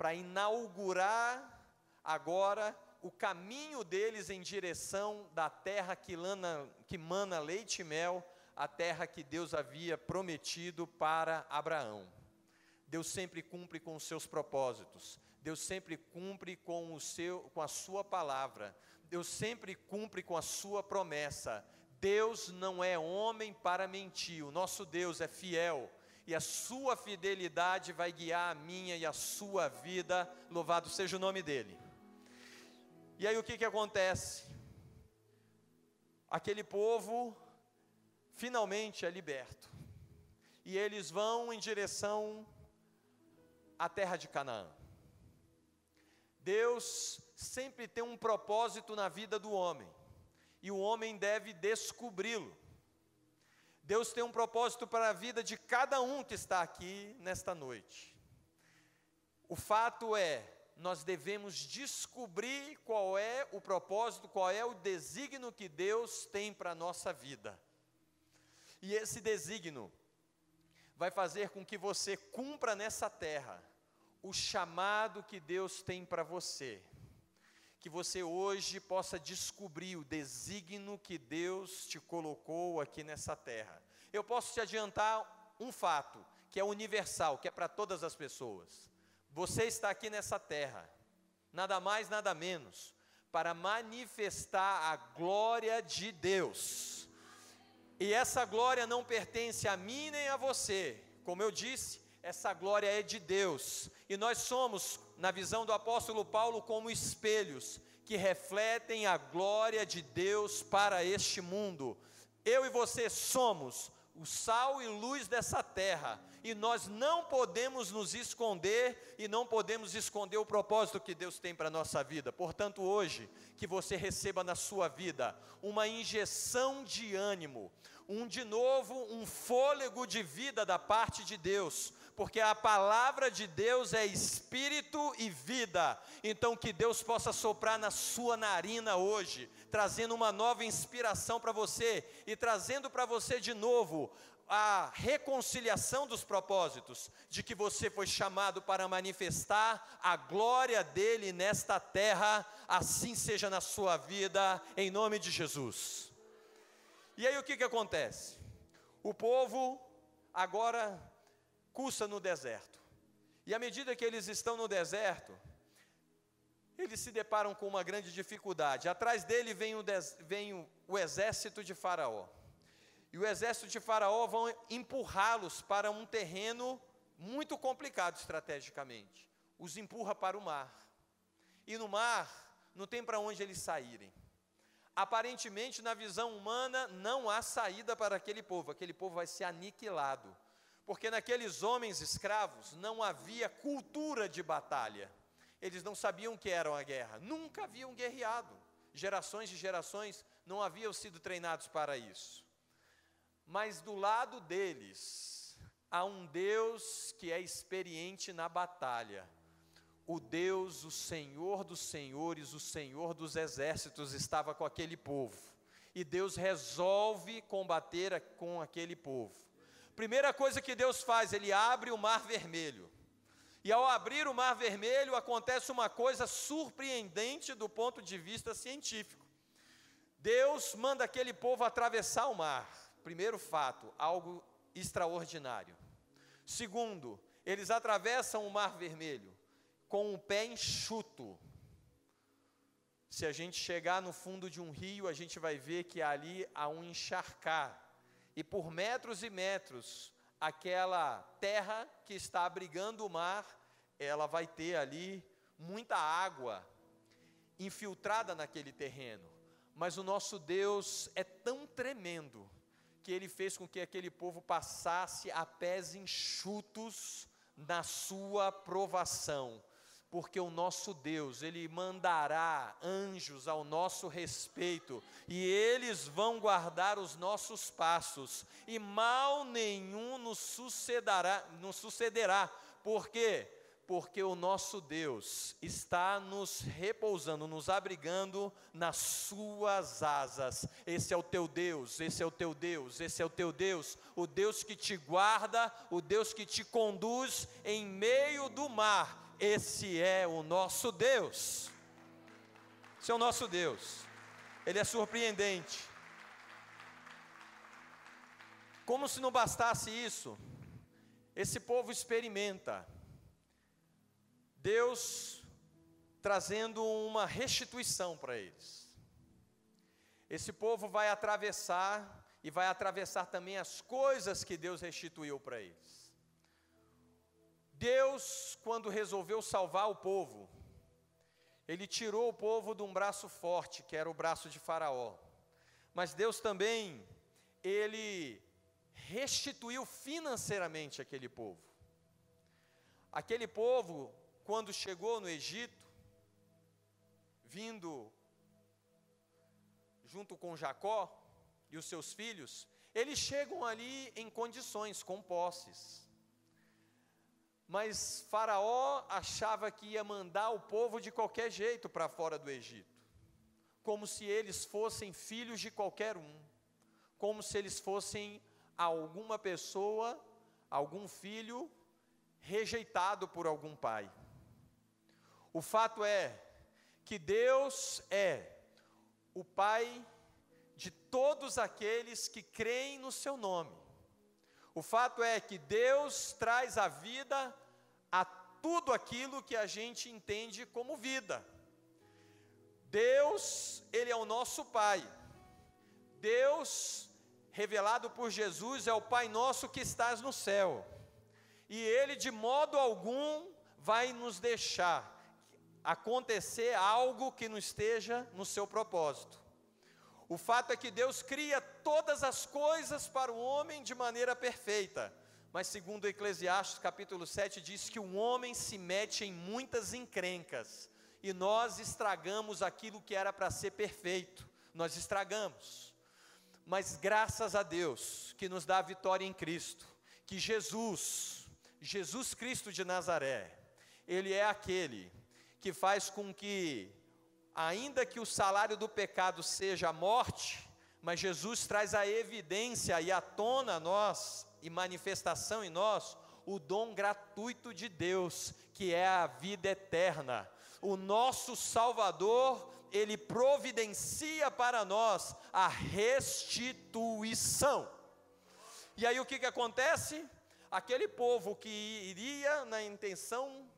para 0.00 0.14
inaugurar 0.14 1.60
agora 2.02 2.74
o 3.02 3.10
caminho 3.10 3.84
deles 3.84 4.30
em 4.30 4.40
direção 4.40 5.28
da 5.34 5.50
terra 5.50 5.94
que, 5.94 6.16
lana, 6.16 6.66
que 6.86 6.96
mana 6.96 7.38
leite 7.38 7.82
e 7.82 7.84
mel, 7.84 8.26
a 8.56 8.66
terra 8.66 9.06
que 9.06 9.22
Deus 9.22 9.52
havia 9.52 9.98
prometido 9.98 10.86
para 10.86 11.46
Abraão. 11.50 12.10
Deus 12.86 13.08
sempre 13.08 13.42
cumpre 13.42 13.78
com 13.78 13.94
os 13.94 14.04
seus 14.04 14.26
propósitos. 14.26 15.20
Deus 15.42 15.60
sempre 15.60 15.98
cumpre 15.98 16.56
com, 16.56 16.94
o 16.94 16.98
seu, 16.98 17.50
com 17.52 17.60
a 17.60 17.68
sua 17.68 18.02
palavra. 18.02 18.74
Deus 19.04 19.26
sempre 19.26 19.74
cumpre 19.74 20.22
com 20.22 20.34
a 20.34 20.40
sua 20.40 20.82
promessa. 20.82 21.62
Deus 22.00 22.48
não 22.48 22.82
é 22.82 22.98
homem 22.98 23.52
para 23.52 23.86
mentir. 23.86 24.42
O 24.46 24.50
nosso 24.50 24.86
Deus 24.86 25.20
é 25.20 25.28
fiel 25.28 25.90
e 26.30 26.34
a 26.34 26.38
sua 26.40 26.96
fidelidade 26.96 27.92
vai 27.92 28.12
guiar 28.12 28.52
a 28.52 28.54
minha 28.54 28.96
e 28.96 29.04
a 29.04 29.12
sua 29.12 29.66
vida, 29.66 30.32
louvado 30.48 30.88
seja 30.88 31.16
o 31.16 31.18
nome 31.18 31.42
dele. 31.42 31.76
E 33.18 33.26
aí 33.26 33.36
o 33.36 33.42
que, 33.42 33.58
que 33.58 33.64
acontece? 33.64 34.44
Aquele 36.30 36.62
povo 36.62 37.36
finalmente 38.32 39.04
é 39.04 39.10
liberto, 39.10 39.68
e 40.64 40.78
eles 40.78 41.10
vão 41.10 41.52
em 41.52 41.58
direção 41.58 42.46
à 43.76 43.88
terra 43.88 44.16
de 44.16 44.28
Canaã. 44.28 44.70
Deus 46.38 47.20
sempre 47.34 47.88
tem 47.88 48.04
um 48.04 48.16
propósito 48.16 48.94
na 48.94 49.08
vida 49.08 49.36
do 49.36 49.50
homem, 49.50 49.90
e 50.62 50.70
o 50.70 50.78
homem 50.78 51.16
deve 51.16 51.52
descobri-lo. 51.52 52.56
Deus 53.90 54.12
tem 54.12 54.22
um 54.22 54.30
propósito 54.30 54.86
para 54.86 55.08
a 55.08 55.12
vida 55.12 55.42
de 55.42 55.56
cada 55.56 56.00
um 56.00 56.22
que 56.22 56.34
está 56.34 56.62
aqui 56.62 57.12
nesta 57.18 57.56
noite. 57.56 58.16
O 59.48 59.56
fato 59.56 60.14
é, 60.14 60.48
nós 60.76 61.02
devemos 61.02 61.56
descobrir 61.56 62.76
qual 62.84 63.18
é 63.18 63.48
o 63.50 63.60
propósito, 63.60 64.28
qual 64.28 64.48
é 64.48 64.64
o 64.64 64.74
desígnio 64.74 65.50
que 65.50 65.68
Deus 65.68 66.24
tem 66.24 66.54
para 66.54 66.70
a 66.70 66.74
nossa 66.76 67.12
vida. 67.12 67.58
E 68.80 68.94
esse 68.94 69.20
desígnio 69.20 69.92
vai 70.94 71.10
fazer 71.10 71.50
com 71.50 71.66
que 71.66 71.76
você 71.76 72.16
cumpra 72.16 72.76
nessa 72.76 73.10
terra 73.10 73.60
o 74.22 74.32
chamado 74.32 75.20
que 75.24 75.40
Deus 75.40 75.82
tem 75.82 76.04
para 76.04 76.22
você 76.22 76.80
que 77.80 77.88
você 77.88 78.22
hoje 78.22 78.78
possa 78.78 79.18
descobrir 79.18 79.96
o 79.96 80.04
desígnio 80.04 80.98
que 80.98 81.16
Deus 81.16 81.86
te 81.86 81.98
colocou 81.98 82.78
aqui 82.78 83.02
nessa 83.02 83.34
terra. 83.34 83.82
Eu 84.12 84.22
posso 84.22 84.52
te 84.52 84.60
adiantar 84.60 85.56
um 85.58 85.72
fato, 85.72 86.24
que 86.50 86.60
é 86.60 86.64
universal, 86.64 87.38
que 87.38 87.48
é 87.48 87.50
para 87.50 87.68
todas 87.68 88.04
as 88.04 88.14
pessoas. 88.14 88.90
Você 89.30 89.64
está 89.64 89.88
aqui 89.88 90.10
nessa 90.10 90.38
terra, 90.38 90.88
nada 91.52 91.80
mais, 91.80 92.10
nada 92.10 92.34
menos, 92.34 92.94
para 93.32 93.54
manifestar 93.54 94.92
a 94.92 94.96
glória 94.96 95.80
de 95.80 96.12
Deus. 96.12 97.08
E 97.98 98.12
essa 98.12 98.44
glória 98.44 98.86
não 98.86 99.02
pertence 99.02 99.66
a 99.66 99.76
mim 99.76 100.10
nem 100.10 100.28
a 100.28 100.36
você. 100.36 101.02
Como 101.24 101.42
eu 101.42 101.50
disse, 101.50 102.00
essa 102.22 102.52
glória 102.52 102.88
é 102.88 103.02
de 103.02 103.18
Deus. 103.18 103.90
E 104.10 104.16
nós 104.16 104.38
somos, 104.38 104.98
na 105.16 105.30
visão 105.30 105.64
do 105.64 105.72
apóstolo 105.72 106.24
Paulo, 106.24 106.60
como 106.60 106.90
espelhos 106.90 107.78
que 108.04 108.16
refletem 108.16 109.06
a 109.06 109.16
glória 109.16 109.86
de 109.86 110.02
Deus 110.02 110.64
para 110.64 111.04
este 111.04 111.40
mundo. 111.40 111.96
Eu 112.44 112.66
e 112.66 112.70
você 112.70 113.08
somos 113.08 113.92
o 114.16 114.26
sal 114.26 114.82
e 114.82 114.88
luz 114.88 115.28
dessa 115.28 115.62
terra, 115.62 116.20
e 116.42 116.54
nós 116.56 116.88
não 116.88 117.22
podemos 117.22 117.92
nos 117.92 118.12
esconder 118.12 119.14
e 119.16 119.28
não 119.28 119.46
podemos 119.46 119.94
esconder 119.94 120.38
o 120.38 120.44
propósito 120.44 120.98
que 120.98 121.14
Deus 121.14 121.38
tem 121.38 121.54
para 121.54 121.68
a 121.68 121.70
nossa 121.70 122.02
vida. 122.02 122.32
Portanto, 122.32 122.82
hoje, 122.82 123.30
que 123.56 123.64
você 123.64 123.94
receba 123.94 124.42
na 124.42 124.56
sua 124.56 124.88
vida 124.88 125.36
uma 125.62 125.86
injeção 125.86 126.82
de 126.82 127.14
ânimo, 127.14 127.70
um 128.08 128.26
de 128.26 128.42
novo, 128.42 129.06
um 129.14 129.24
fôlego 129.24 130.04
de 130.04 130.20
vida 130.20 130.66
da 130.66 130.80
parte 130.80 131.24
de 131.24 131.36
Deus, 131.36 131.92
porque 132.16 132.40
a 132.40 132.54
palavra 132.54 133.30
de 133.30 133.46
Deus 133.46 133.94
é 133.94 134.04
espírito 134.04 135.14
e 135.18 135.30
vida. 135.30 135.98
Então 136.22 136.56
que 136.56 136.72
Deus 136.72 137.02
possa 137.02 137.32
soprar 137.32 137.78
na 137.78 137.90
sua 137.90 138.36
narina 138.36 138.96
hoje, 138.96 139.50
trazendo 139.70 140.14
uma 140.14 140.30
nova 140.32 140.64
inspiração 140.64 141.40
para 141.40 141.52
você 141.52 142.04
e 142.26 142.36
trazendo 142.36 142.90
para 142.90 143.06
você 143.06 143.40
de 143.40 143.54
novo 143.54 144.10
a 144.52 144.90
reconciliação 144.94 146.08
dos 146.08 146.24
propósitos, 146.24 147.08
de 147.28 147.40
que 147.40 147.54
você 147.54 147.88
foi 147.88 148.04
chamado 148.04 148.60
para 148.60 148.88
manifestar 148.88 149.98
a 150.02 150.16
glória 150.16 150.82
dele 150.82 151.32
nesta 151.32 151.78
terra, 151.78 152.44
assim 152.66 153.14
seja 153.14 153.48
na 153.48 153.60
sua 153.60 153.96
vida, 153.96 154.60
em 154.76 154.90
nome 154.90 155.20
de 155.20 155.30
Jesus. 155.30 156.10
E 157.16 157.28
aí 157.28 157.38
o 157.38 157.44
que, 157.44 157.56
que 157.56 157.62
acontece? 157.62 158.38
O 159.04 159.14
povo 159.14 159.80
agora 160.34 161.00
cursa 161.72 162.06
no 162.06 162.20
deserto. 162.20 162.78
E 163.46 163.54
à 163.54 163.58
medida 163.58 163.96
que 163.96 164.04
eles 164.04 164.28
estão 164.28 164.56
no 164.56 164.68
deserto, 164.68 165.36
eles 166.78 167.00
se 167.00 167.10
deparam 167.10 167.54
com 167.54 167.66
uma 167.66 167.82
grande 167.82 168.12
dificuldade. 168.12 168.88
Atrás 168.88 169.24
dele 169.24 169.52
vem 169.52 169.74
o, 169.74 169.84
vem 170.20 170.54
o, 170.54 170.68
o 170.88 170.98
exército 170.98 171.62
de 171.62 171.74
Faraó. 171.74 172.26
E 173.12 173.18
o 173.18 173.26
exército 173.26 173.66
de 173.66 173.80
Faraó 173.80 174.26
vão 174.26 174.54
empurrá-los 174.68 175.62
para 175.62 175.90
um 175.90 176.06
terreno 176.06 176.80
muito 177.18 177.58
complicado 177.58 178.16
estrategicamente. 178.16 179.28
Os 179.58 179.76
empurra 179.76 180.14
para 180.14 180.38
o 180.38 180.40
mar. 180.40 180.72
E 181.66 181.76
no 181.76 181.88
mar 181.88 182.28
não 182.74 182.86
tem 182.86 183.02
para 183.02 183.18
onde 183.18 183.42
eles 183.42 183.58
saírem. 183.58 184.12
Aparentemente, 184.94 185.82
na 185.82 185.94
visão 185.94 186.36
humana, 186.36 186.86
não 186.88 187.28
há 187.28 187.42
saída 187.42 187.94
para 187.96 188.16
aquele 188.16 188.42
povo, 188.42 188.70
aquele 188.70 188.92
povo 188.92 189.14
vai 189.16 189.26
ser 189.26 189.44
aniquilado, 189.44 190.34
porque 190.90 191.08
naqueles 191.08 191.62
homens 191.62 192.00
escravos 192.00 192.72
não 192.78 193.00
havia 193.00 193.48
cultura 193.48 194.28
de 194.28 194.42
batalha, 194.42 195.08
eles 195.62 195.84
não 195.84 195.94
sabiam 195.94 196.36
que 196.36 196.50
era 196.50 196.76
a 196.76 196.82
guerra, 196.82 197.20
nunca 197.20 197.62
haviam 197.62 197.94
guerreado, 197.94 198.52
gerações 198.92 199.52
e 199.52 199.56
gerações 199.56 200.24
não 200.44 200.60
haviam 200.60 200.92
sido 200.92 201.20
treinados 201.20 201.68
para 201.68 201.96
isso. 201.96 202.44
Mas 203.46 203.80
do 203.80 203.94
lado 203.94 204.40
deles, 204.40 205.56
há 205.88 206.04
um 206.04 206.26
Deus 206.26 207.14
que 207.20 207.30
é 207.30 207.38
experiente 207.38 208.32
na 208.32 208.48
batalha 208.48 209.24
o 210.08 210.18
Deus, 210.18 210.82
o 210.82 210.90
Senhor 210.90 211.62
dos 211.62 211.78
senhores, 211.78 212.52
o 212.52 212.58
Senhor 212.58 213.14
dos 213.14 213.36
exércitos 213.36 214.12
estava 214.12 214.52
com 214.56 214.64
aquele 214.64 214.96
povo. 214.96 215.38
E 215.94 216.02
Deus 216.02 216.34
resolve 216.34 217.42
combater 217.42 218.20
com 218.36 218.60
aquele 218.60 218.96
povo. 218.96 219.49
Primeira 220.00 220.32
coisa 220.32 220.62
que 220.62 220.74
Deus 220.74 221.02
faz, 221.02 221.30
ele 221.34 221.52
abre 221.52 221.90
o 221.90 221.98
mar 221.98 222.22
vermelho. 222.26 222.90
E 223.62 223.70
ao 223.70 223.84
abrir 223.86 224.26
o 224.26 224.32
mar 224.32 224.54
vermelho, 224.54 225.14
acontece 225.14 225.70
uma 225.70 225.90
coisa 225.90 226.26
surpreendente 226.26 227.52
do 227.52 227.68
ponto 227.68 228.00
de 228.00 228.16
vista 228.16 228.54
científico. 228.54 229.26
Deus 230.18 230.74
manda 230.74 231.04
aquele 231.04 231.34
povo 231.34 231.64
atravessar 231.64 232.28
o 232.28 232.34
mar. 232.34 232.66
Primeiro 233.04 233.38
fato, 233.38 233.92
algo 233.98 234.42
extraordinário. 234.74 235.76
Segundo, 236.46 237.20
eles 237.44 237.70
atravessam 237.70 238.46
o 238.46 238.50
mar 238.50 238.78
vermelho 238.78 239.36
com 239.86 240.14
o 240.14 240.18
pé 240.18 240.46
enxuto. 240.46 241.38
Se 243.10 243.26
a 243.26 243.32
gente 243.32 243.60
chegar 243.60 244.00
no 244.00 244.14
fundo 244.14 244.48
de 244.48 244.62
um 244.62 244.70
rio, 244.70 245.06
a 245.06 245.12
gente 245.12 245.38
vai 245.38 245.58
ver 245.58 245.84
que 245.84 246.00
ali 246.00 246.48
há 246.54 246.68
um 246.68 246.82
encharcar. 246.82 247.89
E 248.36 248.44
por 248.44 248.70
metros 248.70 249.22
e 249.22 249.30
metros, 249.30 250.12
aquela 250.40 251.22
terra 251.40 251.88
que 252.04 252.14
está 252.14 252.44
abrigando 252.44 253.04
o 253.04 253.10
mar, 253.10 253.46
ela 253.98 254.26
vai 254.26 254.46
ter 254.46 254.76
ali 254.76 255.24
muita 255.58 255.96
água 255.96 256.66
infiltrada 257.58 258.34
naquele 258.34 258.72
terreno. 258.72 259.28
Mas 259.74 259.98
o 259.98 260.02
nosso 260.02 260.38
Deus 260.38 261.10
é 261.14 261.22
tão 261.22 261.66
tremendo 261.66 262.50
que 263.02 263.12
ele 263.12 263.28
fez 263.28 263.56
com 263.56 263.68
que 263.68 263.80
aquele 263.80 264.10
povo 264.10 264.40
passasse 264.40 265.30
a 265.30 265.44
pés 265.44 265.94
enxutos 265.94 267.28
na 267.56 267.82
sua 267.82 268.50
provação 268.50 269.62
porque 270.10 270.40
o 270.40 270.50
nosso 270.50 270.92
Deus, 270.92 271.42
Ele 271.42 271.68
mandará 271.68 272.76
anjos 272.82 273.46
ao 273.46 273.62
nosso 273.62 274.08
respeito, 274.08 275.02
e 275.28 275.44
eles 275.46 276.08
vão 276.08 276.40
guardar 276.40 276.98
os 276.98 277.16
nossos 277.16 277.70
passos, 277.70 278.44
e 278.66 278.78
mal 278.78 279.44
nenhum 279.44 280.18
nos 280.18 280.38
sucederá, 280.38 281.44
nos 281.60 281.76
sucederá. 281.76 282.50
Por 282.82 283.08
quê? 283.08 283.46
Porque 283.86 284.22
o 284.22 284.36
nosso 284.36 284.80
Deus 284.80 285.56
está 285.60 286.20
nos 286.20 286.60
repousando, 286.60 287.46
nos 287.46 287.68
abrigando 287.68 288.52
nas 288.72 288.96
suas 288.96 290.00
asas. 290.02 290.64
Esse 290.86 291.12
é 291.12 291.16
o 291.16 291.24
teu 291.24 291.48
Deus, 291.48 292.00
esse 292.00 292.22
é 292.22 292.26
o 292.26 292.30
teu 292.30 292.54
Deus, 292.54 293.00
esse 293.00 293.20
é 293.20 293.24
o 293.24 293.30
teu 293.30 293.52
Deus, 293.52 293.98
o 294.14 294.28
Deus 294.28 294.62
que 294.62 294.76
te 294.76 294.96
guarda, 294.96 295.72
o 295.90 296.00
Deus 296.00 296.32
que 296.32 296.46
te 296.46 296.64
conduz 296.64 297.48
em 297.64 297.84
meio 297.84 298.48
do 298.48 298.68
mar 298.68 299.19
esse 299.40 300.00
é 300.00 300.26
o 300.26 300.42
nosso 300.42 300.92
Deus. 300.92 301.70
Esse 303.00 303.10
é 303.10 303.14
o 303.14 303.18
nosso 303.18 303.48
Deus. 303.48 304.04
Ele 304.66 304.78
é 304.78 304.84
surpreendente. 304.84 305.88
Como 308.84 309.08
se 309.08 309.20
não 309.20 309.30
bastasse 309.30 309.90
isso, 309.90 310.38
esse 311.34 311.58
povo 311.58 311.90
experimenta 311.90 312.86
Deus 314.56 315.42
trazendo 316.20 316.84
uma 316.84 317.24
restituição 317.24 318.18
para 318.18 318.36
eles. 318.36 318.86
Esse 320.28 320.52
povo 320.52 320.88
vai 320.88 321.08
atravessar 321.08 322.22
e 322.42 322.50
vai 322.50 322.66
atravessar 322.66 323.26
também 323.26 323.56
as 323.56 323.80
coisas 323.80 324.44
que 324.44 324.56
Deus 324.56 324.82
restituiu 324.82 325.40
para 325.40 325.60
eles. 325.60 325.99
Deus, 327.80 328.58
quando 328.62 328.90
resolveu 328.90 329.40
salvar 329.40 329.88
o 329.88 329.96
povo, 329.96 330.46
ele 331.66 331.86
tirou 331.86 332.28
o 332.28 332.38
povo 332.46 332.74
de 332.74 332.82
um 332.82 332.92
braço 332.92 333.26
forte, 333.26 333.82
que 333.82 333.96
era 333.96 334.10
o 334.10 334.12
braço 334.12 334.50
de 334.50 334.58
Faraó. 334.58 335.16
Mas 335.94 336.12
Deus 336.12 336.40
também, 336.40 337.02
ele 337.64 338.42
restituiu 338.92 339.86
financeiramente 339.86 341.00
aquele 341.00 341.26
povo. 341.26 341.58
Aquele 343.10 343.46
povo, 343.46 344.14
quando 344.44 344.74
chegou 344.74 345.18
no 345.18 345.28
Egito, 345.28 345.82
vindo 347.46 348.12
junto 350.04 350.36
com 350.36 350.54
Jacó 350.54 351.00
e 351.70 351.78
os 351.78 351.86
seus 351.86 352.12
filhos, 352.12 352.68
eles 352.94 353.18
chegam 353.18 353.64
ali 353.64 354.12
em 354.14 354.28
condições, 354.28 355.02
com 355.02 355.22
posses. 355.22 356.09
Mas 357.70 358.26
Faraó 358.28 359.04
achava 359.08 359.70
que 359.70 359.86
ia 359.86 360.02
mandar 360.02 360.50
o 360.50 360.58
povo 360.58 361.00
de 361.00 361.12
qualquer 361.12 361.52
jeito 361.52 361.88
para 361.88 362.08
fora 362.08 362.36
do 362.36 362.50
Egito, 362.50 362.98
como 363.80 364.08
se 364.08 364.24
eles 364.24 364.64
fossem 364.64 365.12
filhos 365.12 365.60
de 365.60 365.70
qualquer 365.70 366.16
um, 366.16 366.34
como 367.16 367.44
se 367.44 367.56
eles 367.56 367.78
fossem 367.78 368.42
alguma 368.76 369.38
pessoa, 369.38 370.20
algum 370.68 371.06
filho 371.06 371.70
rejeitado 372.40 373.28
por 373.28 373.46
algum 373.46 373.76
pai. 373.76 374.10
O 375.52 375.62
fato 375.62 376.04
é 376.04 376.42
que 377.04 377.20
Deus 377.20 378.02
é 378.10 378.50
o 379.32 379.44
Pai 379.44 380.04
de 380.74 380.90
todos 380.90 381.56
aqueles 381.56 382.26
que 382.26 382.42
creem 382.42 382.98
no 382.98 383.12
Seu 383.12 383.36
nome. 383.36 383.78
O 384.74 384.82
fato 384.82 385.22
é 385.22 385.40
que 385.40 385.58
Deus 385.58 386.32
traz 386.32 386.76
a 386.76 386.88
vida 386.88 387.56
tudo 388.62 388.92
aquilo 388.92 389.42
que 389.42 389.56
a 389.56 389.66
gente 389.66 390.10
entende 390.10 390.66
como 390.66 390.96
vida. 390.96 391.44
Deus, 392.90 393.82
Ele 393.92 394.10
é 394.10 394.16
o 394.16 394.24
nosso 394.24 394.64
Pai. 394.64 395.00
Deus, 396.20 397.08
revelado 397.52 398.10
por 398.10 398.30
Jesus, 398.30 398.86
é 398.86 398.92
o 398.92 399.00
Pai 399.00 399.28
nosso 399.28 399.68
que 399.68 399.80
estás 399.80 400.20
no 400.20 400.32
céu. 400.32 400.86
E 401.68 401.78
Ele, 401.80 402.16
de 402.16 402.30
modo 402.30 402.78
algum, 402.78 403.46
vai 403.78 404.12
nos 404.12 404.40
deixar 404.40 405.18
acontecer 405.82 406.74
algo 406.74 407.32
que 407.32 407.48
não 407.48 407.56
esteja 407.56 408.28
no 408.34 408.44
seu 408.44 408.66
propósito. 408.66 409.40
O 410.28 410.36
fato 410.38 410.72
é 410.72 410.76
que 410.76 410.90
Deus 410.90 411.22
cria 411.22 411.60
todas 411.60 412.22
as 412.22 412.46
coisas 412.46 413.08
para 413.08 413.32
o 413.32 413.40
homem 413.40 413.82
de 413.82 413.94
maneira 413.94 414.36
perfeita. 414.36 415.12
Mas 415.52 415.66
segundo 415.66 416.06
Eclesiastes 416.06 416.78
capítulo 416.78 417.26
7 417.26 417.60
diz 417.60 417.88
que 417.88 417.98
o 417.98 418.14
homem 418.14 418.54
se 418.54 418.78
mete 418.78 419.24
em 419.24 419.32
muitas 419.32 419.92
encrencas 419.92 420.88
e 421.20 421.32
nós 421.32 421.80
estragamos 421.80 422.62
aquilo 422.62 423.02
que 423.02 423.16
era 423.16 423.32
para 423.32 423.50
ser 423.50 423.72
perfeito. 423.72 424.48
Nós 424.72 424.96
estragamos. 424.96 425.92
Mas 426.64 426.94
graças 426.94 427.56
a 427.56 427.64
Deus 427.64 428.32
que 428.38 428.48
nos 428.48 428.64
dá 428.64 428.78
a 428.78 428.82
vitória 428.82 429.24
em 429.24 429.32
Cristo, 429.32 429.84
que 430.24 430.38
Jesus, 430.38 431.48
Jesus 431.80 432.32
Cristo 432.32 432.72
de 432.72 432.84
Nazaré, 432.84 433.52
ele 434.06 434.32
é 434.32 434.44
aquele 434.44 435.10
que 435.60 435.72
faz 435.72 436.08
com 436.08 436.32
que 436.32 436.94
ainda 437.52 438.06
que 438.06 438.20
o 438.20 438.24
salário 438.24 438.76
do 438.76 438.88
pecado 438.88 439.42
seja 439.42 439.88
a 439.88 439.92
morte, 439.92 440.68
mas 441.02 441.18
Jesus 441.18 441.66
traz 441.66 441.92
a 441.92 442.06
evidência 442.06 443.00
e 443.00 443.10
à 443.10 443.20
tona 443.20 443.74
a 443.74 443.80
nós 443.80 444.46
e 444.62 444.70
manifestação 444.70 445.64
em 445.64 445.70
nós 445.70 446.16
o 446.46 446.58
dom 446.58 446.94
gratuito 446.94 447.72
de 447.72 447.88
Deus, 447.88 448.52
que 448.74 448.92
é 448.92 449.06
a 449.06 449.26
vida 449.26 449.68
eterna. 449.68 450.50
O 450.80 450.96
nosso 450.96 451.54
Salvador, 451.54 452.74
ele 452.90 453.16
providencia 453.16 454.50
para 454.50 454.84
nós 454.84 455.36
a 455.52 455.68
restituição. 455.68 457.88
E 458.96 459.06
aí 459.06 459.20
o 459.20 459.26
que, 459.26 459.38
que 459.38 459.46
acontece? 459.46 460.26
Aquele 460.70 461.08
povo 461.08 461.54
que 461.54 461.68
iria 461.68 462.64
na 462.64 462.82
intenção 462.82 463.68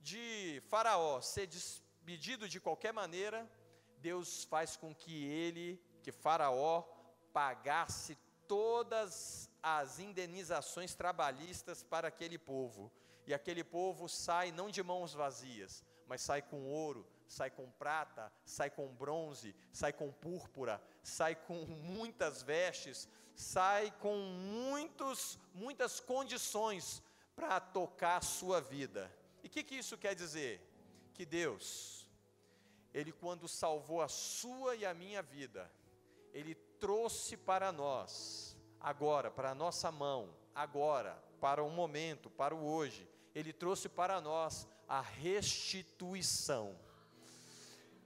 de 0.00 0.62
Faraó 0.68 1.20
ser 1.20 1.46
despedido 1.46 2.48
de 2.48 2.60
qualquer 2.60 2.92
maneira, 2.92 3.48
Deus 3.98 4.44
faz 4.44 4.76
com 4.76 4.94
que 4.94 5.24
ele, 5.24 5.82
que 6.02 6.12
Faraó, 6.12 6.82
pagasse 7.32 8.16
todas 8.46 9.45
as 9.68 9.98
indenizações 9.98 10.94
trabalhistas 10.94 11.82
para 11.82 12.06
aquele 12.06 12.38
povo. 12.38 12.92
E 13.26 13.34
aquele 13.34 13.64
povo 13.64 14.08
sai 14.08 14.52
não 14.52 14.70
de 14.70 14.80
mãos 14.80 15.12
vazias, 15.12 15.84
mas 16.06 16.20
sai 16.20 16.40
com 16.40 16.68
ouro, 16.68 17.04
sai 17.26 17.50
com 17.50 17.68
prata, 17.72 18.32
sai 18.44 18.70
com 18.70 18.86
bronze, 18.94 19.56
sai 19.72 19.92
com 19.92 20.12
púrpura, 20.12 20.80
sai 21.02 21.34
com 21.34 21.66
muitas 21.66 22.44
vestes, 22.44 23.08
sai 23.34 23.90
com 23.98 24.16
muitos, 24.16 25.36
muitas 25.52 25.98
condições 25.98 27.02
para 27.34 27.58
tocar 27.58 28.18
a 28.18 28.22
sua 28.22 28.60
vida. 28.60 29.12
E 29.42 29.48
o 29.48 29.50
que, 29.50 29.64
que 29.64 29.74
isso 29.74 29.98
quer 29.98 30.14
dizer? 30.14 30.60
Que 31.12 31.26
Deus, 31.26 32.08
Ele 32.94 33.10
quando 33.10 33.48
salvou 33.48 34.00
a 34.00 34.06
sua 34.06 34.76
e 34.76 34.86
a 34.86 34.94
minha 34.94 35.22
vida, 35.24 35.68
Ele 36.32 36.54
trouxe 36.78 37.36
para 37.36 37.72
nós 37.72 38.45
agora, 38.86 39.32
para 39.32 39.50
a 39.50 39.54
nossa 39.54 39.90
mão, 39.90 40.32
agora, 40.54 41.20
para 41.40 41.60
o 41.60 41.68
momento, 41.68 42.30
para 42.30 42.54
o 42.54 42.64
hoje. 42.64 43.10
Ele 43.34 43.52
trouxe 43.52 43.88
para 43.88 44.20
nós 44.20 44.64
a 44.88 45.00
restituição. 45.00 46.78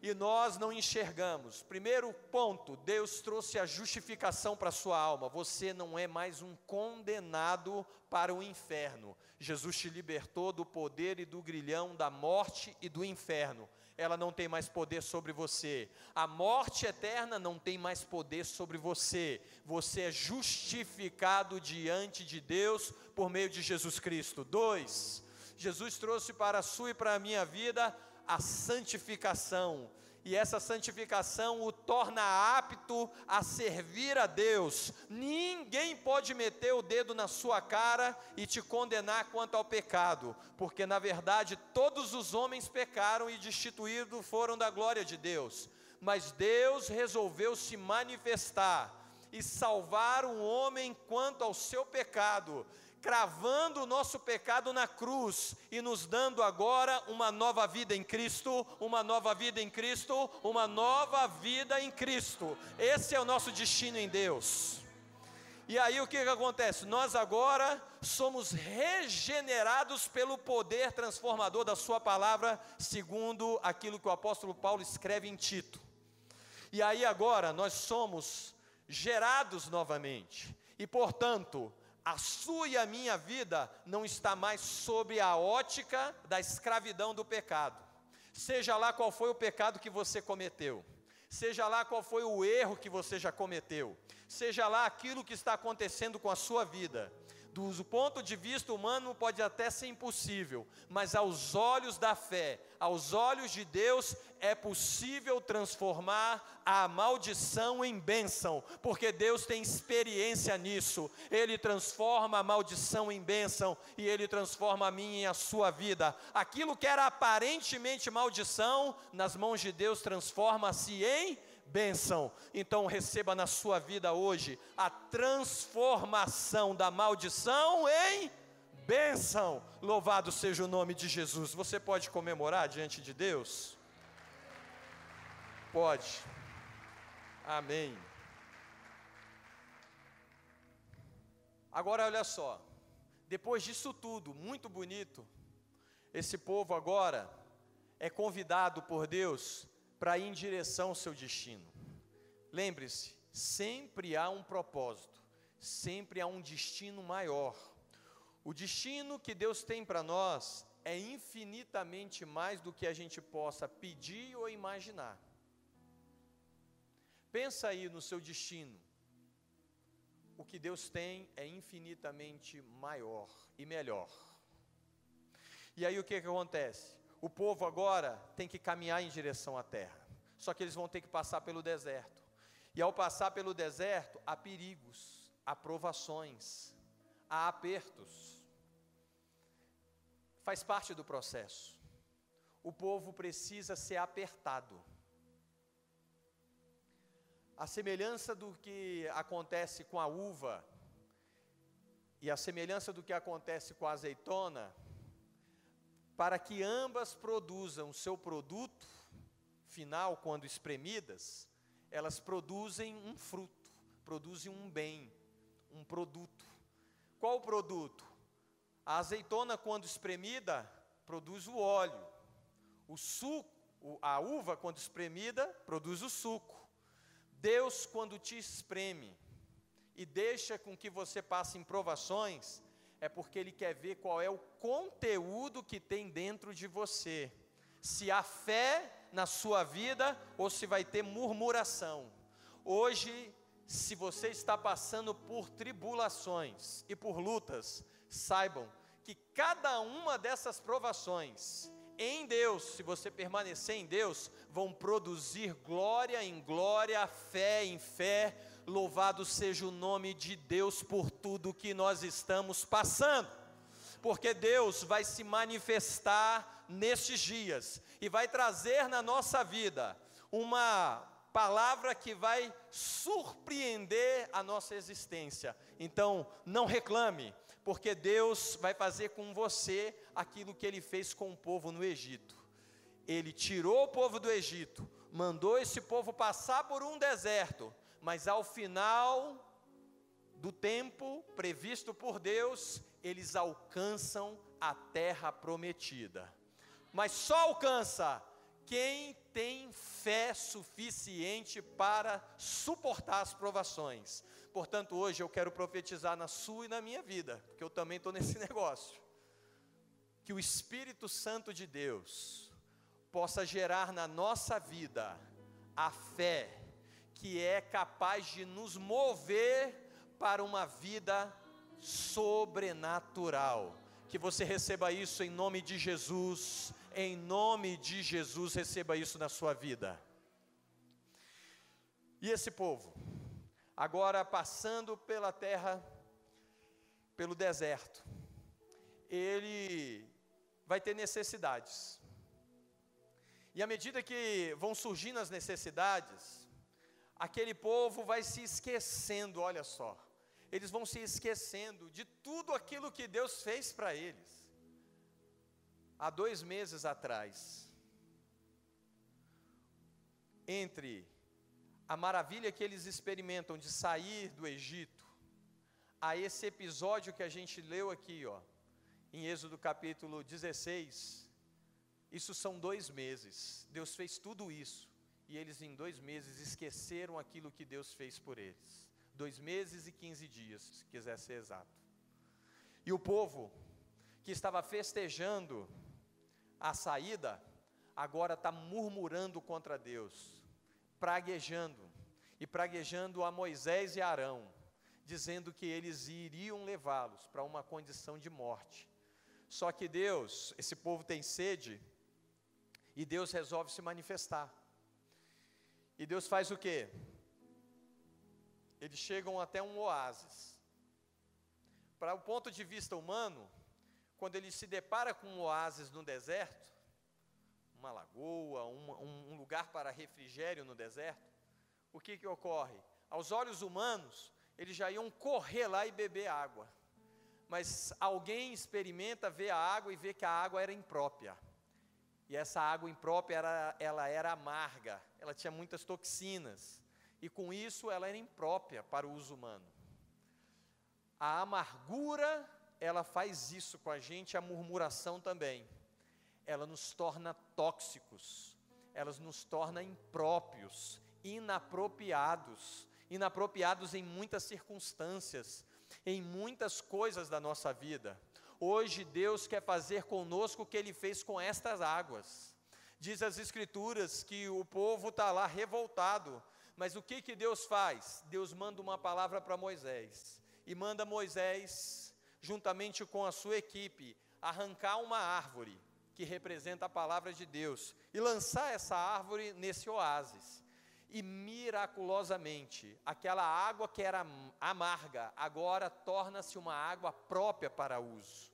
E 0.01 0.15
nós 0.15 0.57
não 0.57 0.73
enxergamos. 0.73 1.63
Primeiro 1.63 2.15
ponto, 2.33 2.77
Deus 2.77 3.21
trouxe 3.21 3.59
a 3.59 3.67
justificação 3.67 4.57
para 4.57 4.71
a 4.71 4.73
sua 4.73 4.99
alma. 4.99 5.29
Você 5.29 5.75
não 5.75 5.99
é 5.99 6.07
mais 6.07 6.41
um 6.41 6.57
condenado 6.67 7.85
para 8.09 8.35
o 8.35 8.43
inferno. 8.43 9.15
Jesus 9.39 9.77
te 9.77 9.91
libertou 9.91 10.51
do 10.51 10.65
poder 10.65 11.21
e 11.21 11.27
do 11.27 11.43
grilhão 11.43 11.95
da 11.95 12.09
morte 12.09 12.75
e 12.81 12.89
do 12.89 13.05
inferno 13.05 13.69
ela 14.01 14.17
não 14.17 14.33
tem 14.33 14.49
mais 14.49 14.67
poder 14.67 15.03
sobre 15.03 15.31
você. 15.31 15.87
A 16.15 16.27
morte 16.27 16.87
eterna 16.87 17.39
não 17.39 17.59
tem 17.59 17.77
mais 17.77 18.03
poder 18.03 18.47
sobre 18.47 18.79
você. 18.79 19.43
Você 19.67 20.01
é 20.01 20.11
justificado 20.11 21.61
diante 21.61 22.25
de 22.25 22.41
Deus 22.41 22.95
por 23.15 23.29
meio 23.29 23.51
de 23.51 23.61
Jesus 23.61 24.01
Cristo. 24.01 24.43
Dois, 24.43 25.23
Jesus 25.59 25.99
trouxe 25.99 26.33
para 26.33 26.61
a 26.61 26.63
sua 26.63 26.91
e 26.91 26.95
para 26.95 27.15
a 27.15 27.19
minha 27.19 27.45
vida 27.45 27.95
a 28.27 28.41
santificação. 28.41 29.91
E 30.25 30.37
essa 30.37 30.61
santificação 30.61 31.63
o 31.63 31.73
torna 31.73 32.23
apto 32.57 33.11
a 33.27 33.43
servir 33.43 34.19
a 34.19 34.27
Deus. 34.27 34.93
Ninguém 35.09 35.97
pode 35.97 36.35
meter 36.35 36.73
o 36.75 36.83
dedo 36.83 37.15
na 37.15 37.27
sua 37.27 37.61
cara 37.61 38.17
e 38.37 38.47
te 38.47 38.61
condenar 38.61 39.31
quanto 39.31 39.57
ao 39.57 39.65
pecado, 39.65 40.37
porque 40.57 40.85
na 40.87 40.99
verdade 40.99 41.57
todos 41.73 42.13
os 42.15 42.35
homens 42.35 42.69
pecaram 42.69 43.31
e 43.31 43.39
destituídos 43.39 44.27
foram 44.27 44.59
da 44.59 44.69
glória 44.69 45.05
de 45.05 45.17
Deus. 45.17 45.69
Mas 46.01 46.33
Deus 46.33 46.89
resolveu 46.89 47.57
se 47.57 47.77
manifestar 47.77 48.95
e 49.33 49.43
salvar 49.43 50.25
um 50.25 50.43
homem 50.43 50.97
quanto 51.09 51.45
ao 51.45 51.55
seu 51.55 51.85
pecado, 51.87 52.67
cravando 53.01 53.83
o 53.83 53.87
nosso 53.87 54.19
pecado 54.19 54.73
na 54.73 54.87
cruz 54.87 55.55
e 55.71 55.81
nos 55.81 56.07
dando 56.07 56.43
agora 56.43 57.03
uma 57.09 57.33
nova 57.33 57.67
vida 57.67 57.95
em 57.95 58.05
Cristo, 58.05 58.67
uma 58.79 59.03
nova 59.03 59.35
vida 59.35 59.61
em 59.61 59.71
Cristo, 59.71 60.31
uma 60.43 60.67
nova 60.67 61.27
vida 61.27 61.81
em 61.81 61.91
Cristo. 61.91 62.57
Esse 62.79 63.15
é 63.15 63.21
o 63.21 63.25
nosso 63.25 63.51
destino 63.51 63.99
em 63.99 64.09
Deus. 64.09 64.81
E 65.67 65.79
aí 65.79 66.01
o 66.01 66.07
que, 66.07 66.21
que 66.21 66.29
acontece? 66.29 66.85
Nós 66.85 67.15
agora 67.15 67.81
somos 68.03 68.51
regenerados 68.51 70.09
pelo 70.09 70.37
poder 70.37 70.91
transformador 70.91 71.65
da 71.65 71.77
Sua 71.77 72.01
palavra, 72.01 72.61
segundo 72.77 73.59
aquilo 73.63 74.01
que 74.01 74.09
o 74.09 74.11
apóstolo 74.11 74.53
Paulo 74.53 74.83
escreve 74.83 75.29
em 75.29 75.37
Tito. 75.37 75.81
E 76.73 76.83
aí 76.83 77.05
agora 77.05 77.53
nós 77.53 77.73
somos 77.73 78.53
gerados 78.89 79.69
novamente, 79.69 80.53
e 80.77 80.89
portanto, 80.89 81.73
a 82.11 82.19
sua 82.19 82.67
e 82.67 82.77
a 82.77 82.85
minha 82.87 83.17
vida 83.17 83.71
não 83.87 84.05
está 84.05 84.35
mais 84.35 84.61
sob 84.61 85.21
a 85.21 85.37
ótica 85.37 86.15
da 86.29 86.41
escravidão 86.41 87.15
do 87.15 87.25
pecado. 87.25 87.77
Seja 88.33 88.77
lá 88.77 88.93
qual 88.93 89.13
foi 89.13 89.31
o 89.31 89.35
pecado 89.35 89.79
que 89.79 89.89
você 89.89 90.21
cometeu, 90.21 90.85
seja 91.29 91.69
lá 91.69 91.85
qual 91.85 92.03
foi 92.03 92.25
o 92.25 92.45
erro 92.45 92.77
que 92.77 92.91
você 92.91 93.19
já 93.19 93.31
cometeu, 93.31 93.97
seja 94.29 94.67
lá 94.67 94.87
aquilo 94.87 95.25
que 95.25 95.35
está 95.35 95.55
acontecendo 95.55 96.19
com 96.19 96.31
a 96.31 96.37
sua 96.37 96.65
vida, 96.65 97.13
do 97.53 97.85
ponto 97.85 98.23
de 98.23 98.37
vista 98.37 98.73
humano 98.73 99.15
pode 99.15 99.43
até 99.43 99.71
ser 99.71 99.87
impossível, 99.87 100.67
mas 100.89 101.15
aos 101.15 101.55
olhos 101.55 101.99
da 101.99 102.15
fé, 102.15 102.61
aos 102.79 103.13
olhos 103.13 103.51
de 103.51 103.65
Deus, 103.65 104.17
é 104.41 104.55
possível 104.55 105.41
transformar 105.41 106.63
a 106.65 106.89
maldição 106.89 107.85
em 107.85 107.99
bênção, 107.99 108.65
porque 108.81 109.13
Deus 109.13 109.45
tem 109.45 109.61
experiência 109.61 110.57
nisso. 110.57 111.11
Ele 111.31 111.59
transforma 111.59 112.39
a 112.39 112.43
maldição 112.43 113.13
em 113.13 113.21
bênção 113.21 113.77
e 113.99 114.09
Ele 114.09 114.27
transforma 114.27 114.87
a 114.87 114.91
minha 114.91 115.23
e 115.23 115.27
a 115.27 115.35
sua 115.35 115.71
vida. 115.71 116.17
Aquilo 116.33 116.77
que 116.77 116.87
era 116.87 117.07
aparentemente 117.07 118.11
maldição, 118.11 118.97
nas 119.13 119.37
mãos 119.37 119.61
de 119.61 119.73
Deus, 119.73 120.01
transforma-se 120.01 121.05
em 121.05 121.39
bênção. 121.71 122.33
Então 122.53 122.87
receba 122.87 123.35
na 123.35 123.47
sua 123.47 123.79
vida 123.79 124.13
hoje 124.13 124.59
a 124.77 124.91
transformação 124.91 126.75
da 126.75 126.91
maldição 126.91 127.89
em 127.89 128.31
bênção. 128.87 129.63
Louvado 129.81 130.31
seja 130.33 130.65
o 130.65 130.69
nome 130.69 130.95
de 130.95 131.09
Jesus. 131.09 131.55
Você 131.55 131.79
pode 131.79 132.11
comemorar 132.11 132.69
diante 132.69 133.01
de 133.01 133.15
Deus? 133.15 133.77
Pode. 135.73 136.21
Amém. 137.47 137.97
Agora 141.73 142.05
olha 142.05 142.25
só. 142.25 142.61
Depois 143.29 143.63
disso 143.63 143.95
tudo, 143.95 144.35
muito 144.35 144.69
bonito, 144.69 145.25
esse 146.13 146.37
povo 146.37 146.75
agora 146.75 147.31
é 148.01 148.11
convidado 148.11 148.83
por 148.83 149.07
Deus 149.07 149.69
para 150.01 150.17
ir 150.17 150.25
em 150.29 150.33
direção 150.33 150.89
ao 150.89 150.95
seu 150.95 151.13
destino. 151.13 151.67
Lembre-se, 152.51 153.15
sempre 153.31 154.17
há 154.17 154.31
um 154.31 154.43
propósito, 154.43 155.21
sempre 155.59 156.23
há 156.23 156.27
um 156.27 156.41
destino 156.41 157.03
maior. 157.03 157.55
O 158.43 158.55
destino 158.55 159.19
que 159.19 159.35
Deus 159.35 159.63
tem 159.63 159.85
para 159.85 160.03
nós 160.03 160.67
é 160.83 160.99
infinitamente 160.99 162.25
mais 162.25 162.63
do 162.63 162.73
que 162.73 162.87
a 162.87 162.95
gente 162.95 163.21
possa 163.21 163.69
pedir 163.69 164.35
ou 164.35 164.49
imaginar. 164.49 165.21
Pensa 167.31 167.69
aí 167.69 167.87
no 167.91 168.01
seu 168.01 168.21
destino. 168.21 168.81
O 170.39 170.45
que 170.47 170.59
Deus 170.59 170.89
tem 170.89 171.29
é 171.37 171.47
infinitamente 171.47 172.63
maior 172.87 173.29
e 173.59 173.67
melhor. 173.67 174.11
E 175.77 175.85
aí 175.85 175.99
o 175.99 176.05
que, 176.05 176.19
que 176.19 176.27
acontece? 176.27 177.00
O 177.21 177.29
povo 177.29 177.67
agora 177.67 178.21
tem 178.37 178.49
que 178.49 178.59
caminhar 178.59 179.03
em 179.03 179.09
direção 179.09 179.59
à 179.59 179.63
terra. 179.63 180.01
Só 180.39 180.55
que 180.55 180.63
eles 180.63 180.75
vão 180.75 180.89
ter 180.89 181.01
que 181.01 181.09
passar 181.09 181.41
pelo 181.43 181.63
deserto. 181.63 182.19
E 182.75 182.81
ao 182.81 182.93
passar 182.93 183.31
pelo 183.33 183.53
deserto, 183.53 184.21
há 184.27 184.37
perigos, 184.37 185.31
há 185.45 185.55
provações, 185.55 186.75
há 187.29 187.49
apertos. 187.49 188.41
Faz 190.43 190.63
parte 190.63 190.95
do 190.95 191.05
processo. 191.05 191.79
O 192.63 192.73
povo 192.73 193.13
precisa 193.13 193.77
ser 193.77 193.97
apertado. 193.97 194.83
A 197.57 197.67
semelhança 197.67 198.35
do 198.35 198.55
que 198.63 199.07
acontece 199.13 199.85
com 199.85 200.01
a 200.01 200.07
uva 200.07 200.65
e 202.23 202.31
a 202.31 202.37
semelhança 202.37 202.93
do 202.93 203.03
que 203.03 203.13
acontece 203.13 203.75
com 203.75 203.87
a 203.87 203.93
azeitona, 203.93 204.75
para 206.21 206.39
que 206.39 206.63
ambas 206.63 207.15
produzam 207.15 207.95
seu 207.95 208.15
produto 208.15 208.87
final, 209.69 210.19
quando 210.19 210.45
espremidas, 210.45 211.49
elas 211.91 212.21
produzem 212.21 212.95
um 212.95 213.17
fruto, 213.17 213.71
produzem 214.05 214.53
um 214.53 214.69
bem, 214.69 215.11
um 215.73 215.83
produto. 215.83 216.45
Qual 217.19 217.39
o 217.39 217.41
produto? 217.41 218.05
A 218.85 218.99
azeitona, 218.99 219.57
quando 219.57 219.87
espremida, 219.87 220.71
produz 221.07 221.49
o 221.49 221.57
óleo. 221.57 222.07
O 222.87 222.99
suco, 222.99 223.99
a 224.03 224.21
uva, 224.21 224.59
quando 224.59 224.77
espremida, 224.77 225.47
produz 225.65 226.03
o 226.03 226.11
suco. 226.11 226.69
Deus, 227.33 227.87
quando 227.87 228.19
te 228.19 228.37
espreme 228.37 229.17
e 229.97 230.05
deixa 230.05 230.59
com 230.59 230.77
que 230.77 230.91
você 230.91 231.23
passe 231.23 231.57
em 231.57 231.65
provações, 231.65 232.63
é 233.01 233.09
porque 233.09 233.39
Ele 233.39 233.53
quer 233.53 233.75
ver 233.75 233.97
qual 233.97 234.21
é 234.21 234.29
o 234.29 234.39
conteúdo 234.61 235.63
que 235.63 235.81
tem 235.81 236.11
dentro 236.11 236.55
de 236.55 236.67
você. 236.67 237.33
Se 237.81 238.11
há 238.11 238.23
fé 238.23 239.09
na 239.13 239.27
sua 239.27 239.65
vida 239.65 240.19
ou 240.37 240.51
se 240.51 240.67
vai 240.67 240.85
ter 240.85 241.03
murmuração. 241.03 242.13
Hoje, 242.65 243.35
se 243.67 243.95
você 243.95 244.29
está 244.29 244.57
passando 244.59 245.15
por 245.15 245.49
tribulações 245.49 246.85
e 246.89 246.95
por 246.95 247.19
lutas, 247.19 247.85
saibam 248.09 248.71
que 249.03 249.15
cada 249.35 249.81
uma 249.81 250.19
dessas 250.19 250.61
provações, 250.61 251.71
em 251.97 252.27
Deus, 252.27 252.63
se 252.63 252.83
você 252.83 253.11
permanecer 253.11 253.77
em 253.77 253.87
Deus, 253.87 254.31
vão 254.51 254.73
produzir 254.73 255.55
glória 255.55 256.23
em 256.23 256.41
glória, 256.43 257.07
fé 257.07 257.65
em 257.65 257.79
fé, 257.79 258.37
Louvado 258.71 259.25
seja 259.25 259.67
o 259.67 259.73
nome 259.73 260.15
de 260.15 260.37
Deus 260.37 260.81
por 260.81 261.11
tudo 261.11 261.53
que 261.53 261.75
nós 261.75 262.05
estamos 262.05 262.65
passando, 262.65 263.29
porque 264.01 264.33
Deus 264.33 264.85
vai 264.85 265.03
se 265.03 265.25
manifestar 265.25 266.65
nestes 266.69 267.19
dias 267.19 267.83
e 268.01 268.09
vai 268.09 268.29
trazer 268.29 268.89
na 268.89 269.03
nossa 269.03 269.43
vida 269.43 269.97
uma 270.31 271.03
palavra 271.33 271.97
que 271.97 272.15
vai 272.15 272.55
surpreender 272.71 274.31
a 274.33 274.41
nossa 274.41 274.77
existência. 274.77 275.57
Então, 275.77 276.25
não 276.47 276.65
reclame, 276.65 277.35
porque 277.65 277.93
Deus 277.93 278.57
vai 278.61 278.73
fazer 278.73 279.09
com 279.11 279.35
você 279.35 279.93
aquilo 280.15 280.55
que 280.55 280.65
ele 280.65 280.81
fez 280.81 281.13
com 281.13 281.33
o 281.33 281.37
povo 281.37 281.73
no 281.73 281.83
Egito. 281.83 282.37
Ele 283.05 283.33
tirou 283.33 283.83
o 283.83 283.89
povo 283.89 284.21
do 284.21 284.31
Egito, 284.31 284.89
mandou 285.11 285.59
esse 285.59 285.81
povo 285.81 286.13
passar 286.13 286.69
por 286.69 286.85
um 286.85 286.97
deserto, 286.97 287.75
mas 288.01 288.27
ao 288.27 288.43
final 288.43 289.47
do 290.37 290.51
tempo 290.51 291.23
previsto 291.37 291.93
por 291.93 292.19
Deus, 292.19 292.83
eles 293.03 293.37
alcançam 293.37 294.39
a 294.61 294.75
terra 294.75 295.31
prometida. 295.31 296.33
Mas 296.93 297.13
só 297.13 297.37
alcança 297.37 298.23
quem 298.65 299.15
tem 299.33 299.73
fé 299.73 300.33
suficiente 300.33 301.61
para 301.61 302.23
suportar 302.39 303.21
as 303.21 303.35
provações. 303.35 304.25
Portanto, 304.53 304.97
hoje 304.97 305.23
eu 305.23 305.29
quero 305.29 305.51
profetizar 305.51 306.17
na 306.17 306.27
sua 306.27 306.65
e 306.65 306.69
na 306.69 306.81
minha 306.81 307.03
vida, 307.03 307.43
porque 307.49 307.63
eu 307.63 307.71
também 307.71 307.97
estou 307.97 308.13
nesse 308.13 308.39
negócio. 308.39 309.01
Que 310.25 310.33
o 310.33 310.39
Espírito 310.39 311.09
Santo 311.09 311.53
de 311.53 311.67
Deus 311.67 312.51
possa 313.11 313.45
gerar 313.45 313.93
na 313.93 314.07
nossa 314.07 314.59
vida 314.59 315.19
a 315.77 315.91
fé 315.91 316.60
que 317.21 317.39
é 317.39 317.61
capaz 317.61 318.25
de 318.29 318.47
nos 318.47 318.79
mover 318.79 319.75
para 320.19 320.43
uma 320.43 320.65
vida 320.65 321.31
sobrenatural. 321.79 323.77
Que 324.09 324.17
você 324.17 324.43
receba 324.43 324.91
isso 324.91 325.23
em 325.23 325.29
nome 325.29 325.61
de 325.61 325.79
Jesus, 325.79 326.73
em 326.95 327.17
nome 327.17 327.77
de 327.77 328.03
Jesus, 328.03 328.55
receba 328.55 328.97
isso 328.97 329.19
na 329.19 329.29
sua 329.29 329.53
vida. 329.53 330.01
E 332.23 332.31
esse 332.31 332.51
povo, 332.51 332.95
agora 333.77 334.25
passando 334.25 334.97
pela 334.97 335.31
terra, 335.31 335.85
pelo 337.19 337.35
deserto, 337.35 338.03
ele 339.11 340.09
vai 340.67 340.81
ter 340.81 340.95
necessidades. 340.95 342.01
E 343.55 343.63
à 343.63 343.67
medida 343.67 344.03
que 344.03 344.57
vão 344.59 344.75
surgindo 344.75 345.21
as 345.21 345.29
necessidades, 345.29 346.40
aquele 347.27 347.53
povo 347.53 348.03
vai 348.11 348.23
se 348.23 348.43
esquecendo, 348.43 349.43
olha 349.43 349.63
só, 349.63 349.91
eles 350.51 350.71
vão 350.71 350.85
se 350.93 351.01
esquecendo 351.01 351.91
de 351.91 352.05
tudo 352.29 352.55
aquilo 352.55 352.91
que 352.91 353.07
Deus 353.07 353.43
fez 353.43 353.73
para 353.79 353.95
eles. 353.95 354.31
Há 355.99 356.09
dois 356.09 356.43
meses 356.43 356.87
atrás, 356.87 357.37
entre 360.49 361.07
a 361.87 361.97
maravilha 362.07 362.51
que 362.51 362.65
eles 362.65 362.87
experimentam 362.87 363.59
de 363.59 363.71
sair 363.71 364.31
do 364.31 364.47
Egito, 364.47 365.05
a 366.01 366.17
esse 366.17 366.47
episódio 366.47 367.13
que 367.13 367.23
a 367.23 367.29
gente 367.29 367.61
leu 367.61 367.91
aqui, 367.91 368.25
ó, 368.25 368.41
em 369.13 369.27
Êxodo 369.27 369.59
capítulo 369.59 370.25
16, 370.25 371.29
isso 372.11 372.33
são 372.33 372.59
dois 372.59 372.89
meses. 372.89 373.67
Deus 373.71 373.95
fez 373.95 374.17
tudo 374.17 374.51
isso 374.51 374.91
e 375.31 375.39
eles 375.39 375.63
em 375.63 375.77
dois 375.77 376.01
meses 376.01 376.41
esqueceram 376.41 377.17
aquilo 377.17 377.53
que 377.53 377.65
Deus 377.65 377.95
fez 377.95 378.19
por 378.19 378.37
eles. 378.37 378.85
Dois 379.15 379.39
meses 379.39 379.87
e 379.87 379.93
quinze 379.93 380.27
dias, 380.27 380.61
se 380.61 380.85
quiser 380.87 381.17
ser 381.21 381.35
exato. 381.35 381.79
E 382.85 382.93
o 382.93 382.99
povo 382.99 383.53
que 384.25 384.33
estava 384.33 384.61
festejando 384.61 385.71
a 386.59 386.75
saída, 386.75 387.41
agora 387.95 388.35
está 388.35 388.51
murmurando 388.51 389.41
contra 389.41 389.79
Deus, 389.79 390.43
praguejando, 390.99 391.89
e 392.41 392.45
praguejando 392.45 393.23
a 393.23 393.31
Moisés 393.31 393.95
e 393.95 394.01
Arão, 394.01 394.53
dizendo 395.07 395.53
que 395.53 395.67
eles 395.67 396.09
iriam 396.09 396.65
levá-los 396.65 397.29
para 397.29 397.45
uma 397.45 397.63
condição 397.63 398.19
de 398.19 398.29
morte. 398.29 398.91
Só 399.49 399.71
que 399.71 399.87
Deus, 399.87 400.53
esse 400.59 400.75
povo 400.75 401.05
tem 401.05 401.23
sede, 401.23 401.81
e 402.97 403.05
Deus 403.05 403.31
resolve 403.31 403.71
se 403.71 403.81
manifestar. 403.81 404.53
E 406.01 406.07
Deus 406.13 406.27
faz 406.33 406.51
o 406.51 406.57
quê? 406.65 406.79
Eles 408.81 408.99
chegam 408.99 409.35
até 409.39 409.61
um 409.63 409.75
oásis. 409.79 410.37
Para 412.01 412.15
o 412.15 412.21
ponto 412.31 412.51
de 412.51 412.65
vista 412.65 412.97
humano, 412.97 413.43
quando 414.17 414.37
ele 414.37 414.51
se 414.51 414.67
depara 414.67 415.13
com 415.13 415.29
um 415.29 415.41
oásis 415.41 415.91
no 415.91 416.03
deserto, 416.03 416.67
uma 417.79 417.93
lagoa, 417.93 418.65
um, 418.65 419.31
um 419.33 419.37
lugar 419.37 419.67
para 419.75 419.91
refrigério 419.91 420.65
no 420.65 420.75
deserto, 420.75 421.31
o 421.93 422.01
que, 422.01 422.17
que 422.17 422.27
ocorre? 422.27 422.81
Aos 423.11 423.31
olhos 423.31 423.61
humanos, 423.61 424.33
eles 424.57 424.75
já 424.75 424.91
iam 424.91 425.11
correr 425.11 425.67
lá 425.69 425.87
e 425.87 425.93
beber 425.93 426.29
água 426.29 426.67
mas 427.51 427.93
alguém 427.99 428.53
experimenta 428.53 429.29
ver 429.29 429.51
a 429.51 429.57
água 429.57 429.93
e 429.93 429.97
vê 429.97 430.15
que 430.15 430.25
a 430.25 430.31
água 430.31 430.63
era 430.63 430.73
imprópria. 430.73 431.37
E 432.31 432.37
essa 432.37 432.61
água 432.61 432.89
imprópria 432.89 433.39
era, 433.39 433.77
ela 433.81 434.07
era 434.07 434.31
amarga, 434.31 435.03
ela 435.19 435.35
tinha 435.35 435.51
muitas 435.51 435.83
toxinas, 435.83 436.81
e 437.21 437.29
com 437.29 437.53
isso 437.53 437.91
ela 437.91 438.09
era 438.09 438.17
imprópria 438.17 438.85
para 438.85 439.05
o 439.05 439.13
uso 439.13 439.35
humano. 439.35 439.67
A 441.19 441.41
amargura, 441.41 442.49
ela 442.81 443.03
faz 443.03 443.51
isso 443.51 443.81
com 443.81 443.91
a 443.91 443.99
gente, 443.99 444.37
a 444.37 444.41
murmuração 444.41 445.21
também. 445.21 445.69
Ela 446.47 446.67
nos 446.67 446.95
torna 446.95 447.35
tóxicos, 447.57 448.57
ela 448.95 449.13
nos 449.15 449.43
torna 449.43 449.83
impróprios, 449.83 451.01
inapropriados, 451.25 452.87
inapropriados 453.11 453.93
em 453.93 454.05
muitas 454.05 454.45
circunstâncias, 454.45 455.67
em 456.07 456.23
muitas 456.23 456.81
coisas 456.81 457.29
da 457.29 457.41
nossa 457.41 457.73
vida. 457.73 458.17
Hoje 458.63 459.05
Deus 459.05 459.47
quer 459.47 459.63
fazer 459.63 460.03
conosco 460.03 460.63
o 460.63 460.67
que 460.67 460.77
Ele 460.77 460.93
fez 460.93 461.23
com 461.23 461.41
estas 461.41 461.81
águas. 461.81 462.55
Diz 462.99 463.23
as 463.23 463.39
Escrituras 463.39 464.23
que 464.23 464.51
o 464.51 464.63
povo 464.67 465.09
está 465.09 465.33
lá 465.33 465.47
revoltado, 465.47 466.43
mas 466.77 466.95
o 466.95 467.01
que, 467.01 467.23
que 467.23 467.35
Deus 467.35 467.65
faz? 467.65 468.23
Deus 468.29 468.53
manda 468.53 468.83
uma 468.83 468.99
palavra 468.99 469.41
para 469.41 469.57
Moisés, 469.57 470.43
e 470.67 470.75
manda 470.75 471.07
Moisés, 471.07 472.15
juntamente 472.43 473.07
com 473.07 473.25
a 473.25 473.33
sua 473.33 473.57
equipe, 473.57 474.15
arrancar 474.43 474.99
uma 474.99 475.19
árvore 475.19 475.81
que 476.15 476.25
representa 476.25 476.85
a 476.85 476.91
palavra 476.91 477.33
de 477.33 477.47
Deus 477.47 477.95
e 478.13 478.21
lançar 478.21 478.75
essa 478.75 478.95
árvore 478.95 479.55
nesse 479.55 479.89
oásis 479.89 480.63
e 481.13 481.23
miraculosamente, 481.23 482.99
aquela 483.05 483.43
água 483.43 483.89
que 483.89 484.03
era 484.03 484.25
amarga, 484.61 485.33
agora 485.37 485.91
torna-se 485.91 486.59
uma 486.59 486.75
água 486.75 487.13
própria 487.13 487.69
para 487.69 488.01
uso. 488.01 488.50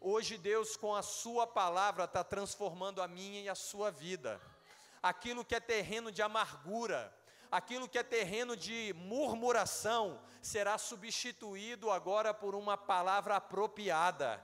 Hoje, 0.00 0.38
Deus, 0.38 0.76
com 0.76 0.94
a 0.94 1.02
Sua 1.02 1.44
palavra, 1.44 2.04
está 2.04 2.22
transformando 2.22 3.02
a 3.02 3.08
minha 3.08 3.42
e 3.42 3.48
a 3.48 3.54
sua 3.56 3.90
vida. 3.90 4.40
Aquilo 5.02 5.44
que 5.44 5.56
é 5.56 5.60
terreno 5.60 6.12
de 6.12 6.22
amargura, 6.22 7.12
aquilo 7.50 7.88
que 7.88 7.98
é 7.98 8.02
terreno 8.04 8.56
de 8.56 8.94
murmuração, 8.96 10.20
será 10.40 10.78
substituído 10.78 11.90
agora 11.90 12.32
por 12.32 12.54
uma 12.54 12.76
palavra 12.76 13.36
apropriada 13.36 14.40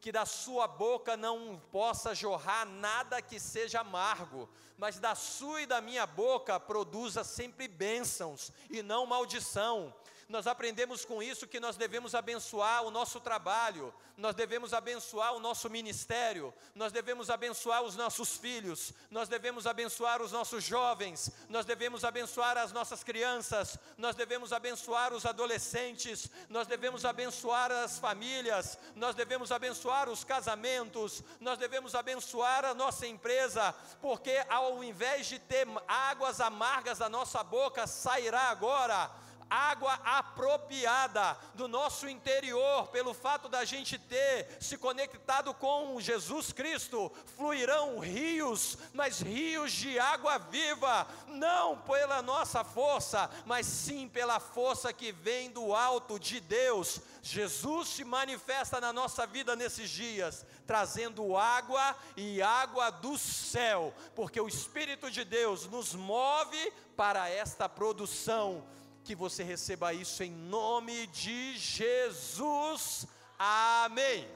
que 0.00 0.12
da 0.12 0.26
sua 0.26 0.68
boca 0.68 1.16
não 1.16 1.60
possa 1.72 2.14
jorrar 2.14 2.64
nada 2.64 3.20
que 3.20 3.40
seja 3.40 3.80
amargo, 3.80 4.48
mas 4.76 4.98
da 4.98 5.14
sua 5.14 5.62
e 5.62 5.66
da 5.66 5.80
minha 5.80 6.06
boca 6.06 6.60
produza 6.60 7.24
sempre 7.24 7.66
bênçãos 7.66 8.52
e 8.70 8.82
não 8.82 9.06
maldição. 9.06 9.92
Nós 10.28 10.48
aprendemos 10.48 11.04
com 11.04 11.22
isso 11.22 11.46
que 11.46 11.60
nós 11.60 11.76
devemos 11.76 12.12
abençoar 12.12 12.82
o 12.82 12.90
nosso 12.90 13.20
trabalho, 13.20 13.94
nós 14.16 14.34
devemos 14.34 14.74
abençoar 14.74 15.34
o 15.34 15.38
nosso 15.38 15.70
ministério, 15.70 16.52
nós 16.74 16.90
devemos 16.90 17.30
abençoar 17.30 17.84
os 17.84 17.94
nossos 17.94 18.36
filhos, 18.36 18.92
nós 19.08 19.28
devemos 19.28 19.68
abençoar 19.68 20.20
os 20.20 20.32
nossos 20.32 20.64
jovens, 20.64 21.30
nós 21.48 21.64
devemos 21.64 22.04
abençoar 22.04 22.58
as 22.58 22.72
nossas 22.72 23.04
crianças, 23.04 23.78
nós 23.96 24.16
devemos 24.16 24.52
abençoar 24.52 25.12
os 25.12 25.24
adolescentes, 25.24 26.28
nós 26.48 26.66
devemos 26.66 27.04
abençoar 27.04 27.70
as 27.70 28.00
famílias, 28.00 28.76
nós 28.96 29.14
devemos 29.14 29.52
abençoar 29.52 30.08
os 30.08 30.24
casamentos, 30.24 31.22
nós 31.38 31.56
devemos 31.56 31.94
abençoar 31.94 32.64
a 32.64 32.74
nossa 32.74 33.06
empresa, 33.06 33.72
porque 34.02 34.44
ao 34.48 34.82
invés 34.82 35.28
de 35.28 35.38
ter 35.38 35.68
águas 35.86 36.40
amargas 36.40 36.98
da 36.98 37.08
nossa 37.08 37.44
boca, 37.44 37.86
sairá 37.86 38.48
agora 38.50 39.24
água 39.48 39.94
apropriada 40.04 41.36
do 41.54 41.68
nosso 41.68 42.08
interior, 42.08 42.88
pelo 42.88 43.14
fato 43.14 43.48
da 43.48 43.64
gente 43.64 43.98
ter 43.98 44.56
se 44.60 44.76
conectado 44.76 45.54
com 45.54 46.00
Jesus 46.00 46.52
Cristo, 46.52 47.10
fluirão 47.36 47.98
rios, 47.98 48.76
mas 48.92 49.20
rios 49.20 49.72
de 49.72 49.98
água 49.98 50.38
viva, 50.38 51.06
não 51.28 51.78
pela 51.78 52.20
nossa 52.22 52.64
força, 52.64 53.30
mas 53.44 53.66
sim 53.66 54.08
pela 54.08 54.40
força 54.40 54.92
que 54.92 55.12
vem 55.12 55.50
do 55.50 55.74
alto 55.74 56.18
de 56.18 56.40
Deus. 56.40 57.00
Jesus 57.22 57.88
se 57.88 58.04
manifesta 58.04 58.80
na 58.80 58.92
nossa 58.92 59.26
vida 59.26 59.56
nesses 59.56 59.90
dias, 59.90 60.44
trazendo 60.66 61.36
água 61.36 61.96
e 62.16 62.42
água 62.42 62.90
do 62.90 63.16
céu, 63.16 63.94
porque 64.14 64.40
o 64.40 64.48
Espírito 64.48 65.10
de 65.10 65.24
Deus 65.24 65.66
nos 65.66 65.94
move 65.94 66.72
para 66.96 67.28
esta 67.28 67.68
produção 67.68 68.64
que 69.06 69.14
você 69.14 69.42
receba 69.44 69.92
isso 69.92 70.22
em 70.24 70.32
nome 70.32 71.06
de 71.06 71.56
Jesus. 71.56 73.06
Amém. 73.38 74.28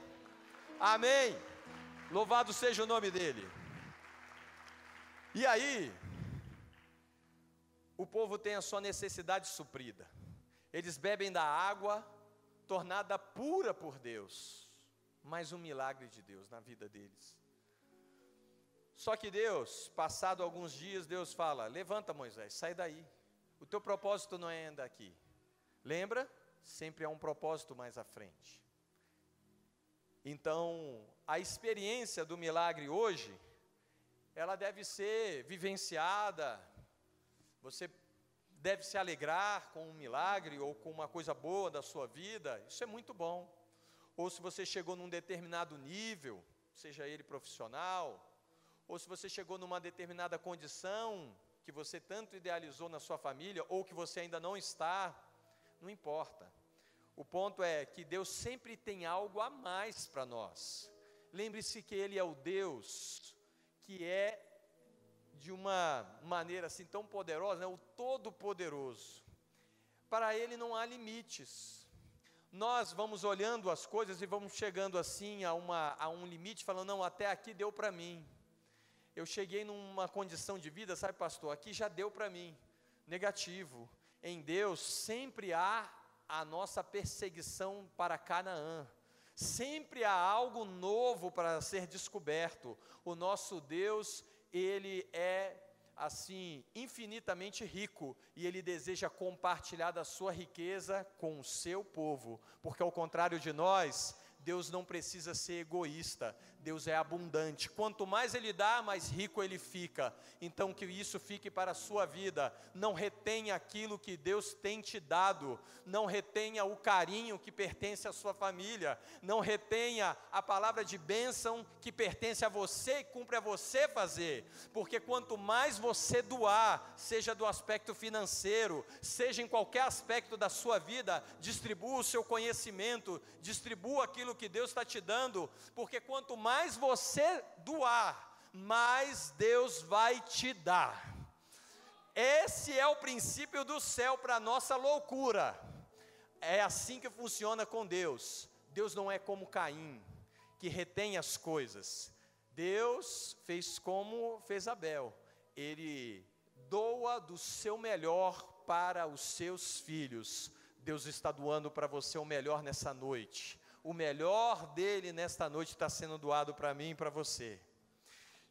Amém. 0.78 1.36
Louvado 2.10 2.52
seja 2.52 2.84
o 2.84 2.86
nome 2.86 3.10
dele. 3.10 3.44
E 5.34 5.44
aí, 5.44 5.92
o 7.96 8.06
povo 8.06 8.38
tem 8.38 8.54
a 8.54 8.62
sua 8.62 8.80
necessidade 8.80 9.48
suprida. 9.48 10.08
Eles 10.72 10.96
bebem 10.96 11.32
da 11.32 11.42
água 11.42 12.06
tornada 12.68 13.18
pura 13.18 13.74
por 13.74 13.98
Deus. 13.98 14.68
Mais 15.22 15.52
um 15.52 15.58
milagre 15.58 16.06
de 16.08 16.22
Deus 16.22 16.48
na 16.48 16.60
vida 16.60 16.88
deles. 16.88 17.36
Só 18.94 19.16
que 19.16 19.30
Deus, 19.30 19.88
passado 19.88 20.42
alguns 20.44 20.72
dias, 20.72 21.06
Deus 21.06 21.34
fala: 21.34 21.66
Levanta 21.66 22.14
Moisés, 22.14 22.54
sai 22.54 22.72
daí. 22.72 23.04
O 23.60 23.66
teu 23.66 23.80
propósito 23.80 24.38
não 24.38 24.50
é 24.50 24.66
andar 24.66 24.84
aqui. 24.84 25.14
Lembra? 25.84 26.28
Sempre 26.62 27.04
há 27.04 27.08
um 27.08 27.18
propósito 27.18 27.76
mais 27.76 27.96
à 27.98 28.04
frente. 28.04 28.60
Então, 30.24 31.06
a 31.26 31.38
experiência 31.38 32.24
do 32.24 32.36
milagre 32.36 32.88
hoje, 32.88 33.38
ela 34.34 34.56
deve 34.56 34.84
ser 34.84 35.44
vivenciada. 35.44 36.60
Você 37.62 37.90
deve 38.50 38.82
se 38.82 38.98
alegrar 38.98 39.70
com 39.72 39.88
um 39.88 39.94
milagre 39.94 40.58
ou 40.58 40.74
com 40.74 40.90
uma 40.90 41.08
coisa 41.08 41.32
boa 41.32 41.70
da 41.70 41.82
sua 41.82 42.06
vida. 42.06 42.62
Isso 42.68 42.82
é 42.82 42.86
muito 42.86 43.14
bom. 43.14 43.50
Ou 44.16 44.28
se 44.28 44.42
você 44.42 44.66
chegou 44.66 44.96
num 44.96 45.08
determinado 45.08 45.78
nível, 45.78 46.44
seja 46.74 47.08
ele 47.08 47.22
profissional, 47.22 48.26
ou 48.86 48.98
se 48.98 49.08
você 49.08 49.28
chegou 49.28 49.56
numa 49.56 49.80
determinada 49.80 50.38
condição, 50.38 51.34
que 51.70 51.76
você 51.76 52.00
tanto 52.00 52.34
idealizou 52.34 52.88
na 52.88 52.98
sua 52.98 53.16
família 53.16 53.64
ou 53.68 53.84
que 53.84 53.94
você 53.94 54.20
ainda 54.20 54.40
não 54.40 54.56
está, 54.56 55.14
não 55.80 55.88
importa. 55.88 56.52
O 57.14 57.24
ponto 57.24 57.62
é 57.62 57.86
que 57.86 58.04
Deus 58.04 58.28
sempre 58.28 58.76
tem 58.76 59.06
algo 59.06 59.40
a 59.40 59.48
mais 59.48 60.08
para 60.08 60.26
nós. 60.26 60.90
Lembre-se 61.32 61.80
que 61.80 61.94
Ele 61.94 62.18
é 62.18 62.24
o 62.24 62.34
Deus 62.34 63.36
que 63.82 64.04
é 64.04 64.44
de 65.34 65.52
uma 65.52 66.04
maneira 66.22 66.66
assim 66.66 66.84
tão 66.84 67.06
poderosa, 67.06 67.60
né? 67.60 67.66
o 67.66 67.78
Todo-Poderoso. 67.96 69.22
Para 70.08 70.36
Ele 70.36 70.56
não 70.56 70.74
há 70.74 70.84
limites. 70.84 71.88
Nós 72.50 72.92
vamos 72.92 73.22
olhando 73.22 73.70
as 73.70 73.86
coisas 73.86 74.20
e 74.20 74.26
vamos 74.26 74.54
chegando 74.54 74.98
assim 74.98 75.44
a, 75.44 75.54
uma, 75.54 75.94
a 76.00 76.08
um 76.08 76.26
limite, 76.26 76.64
falando, 76.64 76.88
não, 76.88 77.02
até 77.02 77.26
aqui 77.30 77.54
deu 77.54 77.70
para 77.70 77.92
mim. 77.92 78.26
Eu 79.14 79.26
cheguei 79.26 79.64
numa 79.64 80.08
condição 80.08 80.58
de 80.58 80.70
vida, 80.70 80.94
sabe, 80.94 81.14
pastor, 81.14 81.52
aqui 81.52 81.72
já 81.72 81.88
deu 81.88 82.10
para 82.10 82.30
mim. 82.30 82.56
Negativo. 83.06 83.88
Em 84.22 84.40
Deus 84.40 84.80
sempre 84.80 85.52
há 85.52 85.90
a 86.28 86.44
nossa 86.44 86.84
perseguição 86.84 87.90
para 87.96 88.16
Canaã. 88.16 88.86
Sempre 89.34 90.04
há 90.04 90.12
algo 90.12 90.64
novo 90.64 91.30
para 91.30 91.60
ser 91.60 91.86
descoberto. 91.86 92.78
O 93.04 93.14
nosso 93.14 93.60
Deus, 93.60 94.24
ele 94.52 95.08
é 95.12 95.56
assim 95.96 96.64
infinitamente 96.74 97.64
rico 97.64 98.16
e 98.34 98.46
ele 98.46 98.62
deseja 98.62 99.10
compartilhar 99.10 99.90
da 99.90 100.04
sua 100.04 100.32
riqueza 100.32 101.06
com 101.18 101.38
o 101.38 101.44
seu 101.44 101.84
povo, 101.84 102.40
porque 102.62 102.82
ao 102.82 102.90
contrário 102.90 103.38
de 103.38 103.52
nós, 103.52 104.16
Deus 104.38 104.70
não 104.70 104.82
precisa 104.82 105.34
ser 105.34 105.60
egoísta, 105.60 106.34
Deus 106.62 106.86
é 106.86 106.94
abundante. 106.94 107.70
Quanto 107.70 108.06
mais 108.06 108.34
Ele 108.34 108.52
dá, 108.52 108.82
mais 108.82 109.08
rico 109.08 109.42
Ele 109.42 109.58
fica. 109.58 110.14
Então, 110.40 110.74
que 110.74 110.84
isso 110.84 111.18
fique 111.18 111.50
para 111.50 111.70
a 111.70 111.74
sua 111.74 112.04
vida. 112.04 112.54
Não 112.74 112.92
retenha 112.92 113.54
aquilo 113.54 113.98
que 113.98 114.16
Deus 114.16 114.52
tem 114.52 114.80
te 114.80 115.00
dado, 115.00 115.58
não 115.86 116.06
retenha 116.06 116.64
o 116.64 116.76
carinho 116.76 117.38
que 117.38 117.50
pertence 117.50 118.06
à 118.06 118.12
sua 118.12 118.34
família, 118.34 118.98
não 119.22 119.40
retenha 119.40 120.16
a 120.30 120.42
palavra 120.42 120.84
de 120.84 120.98
bênção 120.98 121.66
que 121.80 121.90
pertence 121.90 122.44
a 122.44 122.48
você 122.48 123.00
e 123.00 123.04
cumpre 123.04 123.36
a 123.36 123.40
você 123.40 123.88
fazer, 123.88 124.44
porque 124.72 125.00
quanto 125.00 125.36
mais 125.36 125.78
você 125.78 126.22
doar, 126.22 126.92
seja 126.96 127.34
do 127.34 127.46
aspecto 127.46 127.94
financeiro, 127.94 128.84
seja 129.00 129.42
em 129.42 129.48
qualquer 129.48 129.82
aspecto 129.82 130.36
da 130.36 130.48
sua 130.48 130.78
vida, 130.78 131.24
distribua 131.40 132.00
o 132.00 132.04
seu 132.04 132.22
conhecimento, 132.22 133.20
distribua 133.40 134.04
aquilo 134.04 134.34
que 134.34 134.48
Deus 134.48 134.70
está 134.70 134.84
te 134.84 135.00
dando, 135.00 135.50
porque 135.74 136.00
quanto 136.00 136.36
mais 136.36 136.49
você 136.76 137.44
doar, 137.58 138.50
mais 138.52 139.30
Deus 139.36 139.82
vai 139.82 140.20
te 140.20 140.52
dar. 140.52 141.14
Esse 142.14 142.76
é 142.76 142.86
o 142.86 142.96
princípio 142.96 143.64
do 143.64 143.78
céu 143.78 144.18
para 144.18 144.40
nossa 144.40 144.74
loucura. 144.74 145.58
É 146.40 146.60
assim 146.60 146.98
que 146.98 147.08
funciona 147.08 147.64
com 147.64 147.86
Deus. 147.86 148.48
Deus 148.70 148.96
não 148.96 149.10
é 149.10 149.18
como 149.18 149.46
Caim, 149.46 150.02
que 150.58 150.68
retém 150.68 151.16
as 151.16 151.36
coisas. 151.36 152.12
Deus 152.50 153.36
fez 153.46 153.78
como 153.78 154.40
fez 154.40 154.66
Abel. 154.66 155.16
Ele 155.56 156.26
doa 156.68 157.20
do 157.20 157.38
seu 157.38 157.78
melhor 157.78 158.42
para 158.66 159.06
os 159.06 159.20
seus 159.20 159.78
filhos. 159.78 160.50
Deus 160.78 161.06
está 161.06 161.30
doando 161.30 161.70
para 161.70 161.86
você 161.86 162.18
o 162.18 162.24
melhor 162.24 162.60
nessa 162.60 162.92
noite 162.92 163.59
o 163.82 163.92
melhor 163.92 164.66
dele 164.74 165.12
nesta 165.12 165.48
noite 165.48 165.72
está 165.72 165.88
sendo 165.88 166.18
doado 166.18 166.54
para 166.54 166.74
mim 166.74 166.90
e 166.90 166.94
para 166.94 167.10
você. 167.10 167.60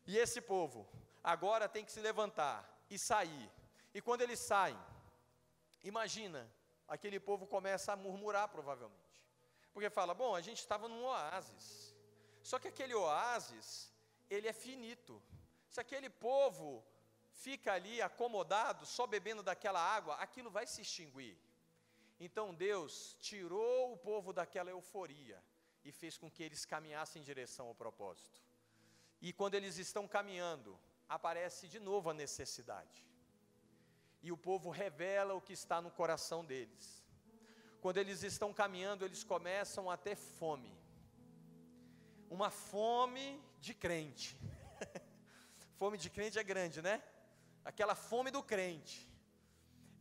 E 0.05 0.17
esse 0.17 0.41
povo 0.41 0.87
agora 1.23 1.69
tem 1.69 1.85
que 1.85 1.91
se 1.91 1.99
levantar 1.99 2.67
e 2.89 2.97
sair. 2.97 3.51
E 3.93 4.01
quando 4.01 4.21
eles 4.21 4.39
saem, 4.39 4.77
imagina, 5.83 6.49
aquele 6.87 7.19
povo 7.19 7.45
começa 7.45 7.93
a 7.93 7.95
murmurar 7.95 8.47
provavelmente. 8.49 9.23
Porque 9.73 9.89
fala: 9.89 10.13
"Bom, 10.13 10.35
a 10.35 10.41
gente 10.41 10.59
estava 10.59 10.87
num 10.87 11.03
oásis. 11.03 11.95
Só 12.41 12.57
que 12.57 12.67
aquele 12.67 12.95
oásis, 12.95 13.93
ele 14.29 14.47
é 14.47 14.53
finito. 14.53 15.21
Se 15.69 15.79
aquele 15.79 16.09
povo 16.09 16.83
fica 17.31 17.73
ali 17.73 18.01
acomodado, 18.01 18.85
só 18.85 19.05
bebendo 19.05 19.43
daquela 19.43 19.79
água, 19.79 20.15
aquilo 20.15 20.49
vai 20.49 20.65
se 20.65 20.81
extinguir. 20.81 21.37
Então 22.19 22.53
Deus 22.53 23.15
tirou 23.21 23.93
o 23.93 23.97
povo 23.97 24.33
daquela 24.33 24.69
euforia 24.69 25.41
e 25.85 25.91
fez 25.91 26.17
com 26.17 26.29
que 26.29 26.43
eles 26.43 26.65
caminhassem 26.65 27.21
em 27.21 27.25
direção 27.25 27.67
ao 27.67 27.75
propósito. 27.75 28.41
E 29.21 29.31
quando 29.31 29.55
eles 29.55 29.77
estão 29.77 30.07
caminhando, 30.07 30.77
aparece 31.07 31.67
de 31.67 31.79
novo 31.79 32.09
a 32.09 32.13
necessidade. 32.13 33.07
E 34.21 34.31
o 34.31 34.37
povo 34.37 34.69
revela 34.69 35.33
o 35.33 35.41
que 35.41 35.53
está 35.53 35.81
no 35.81 35.89
coração 35.89 36.43
deles. 36.43 37.03
Quando 37.81 37.97
eles 37.97 38.21
estão 38.23 38.53
caminhando, 38.53 39.05
eles 39.05 39.23
começam 39.23 39.89
a 39.89 39.95
ter 39.95 40.15
fome. 40.15 40.77
Uma 42.29 42.49
fome 42.49 43.41
de 43.61 43.73
crente. 43.73 44.37
fome 45.79 45.97
de 45.97 46.09
crente 46.09 46.37
é 46.37 46.43
grande, 46.43 46.81
né? 46.81 47.01
Aquela 47.63 47.95
fome 47.95 48.29
do 48.29 48.43
crente. 48.43 49.09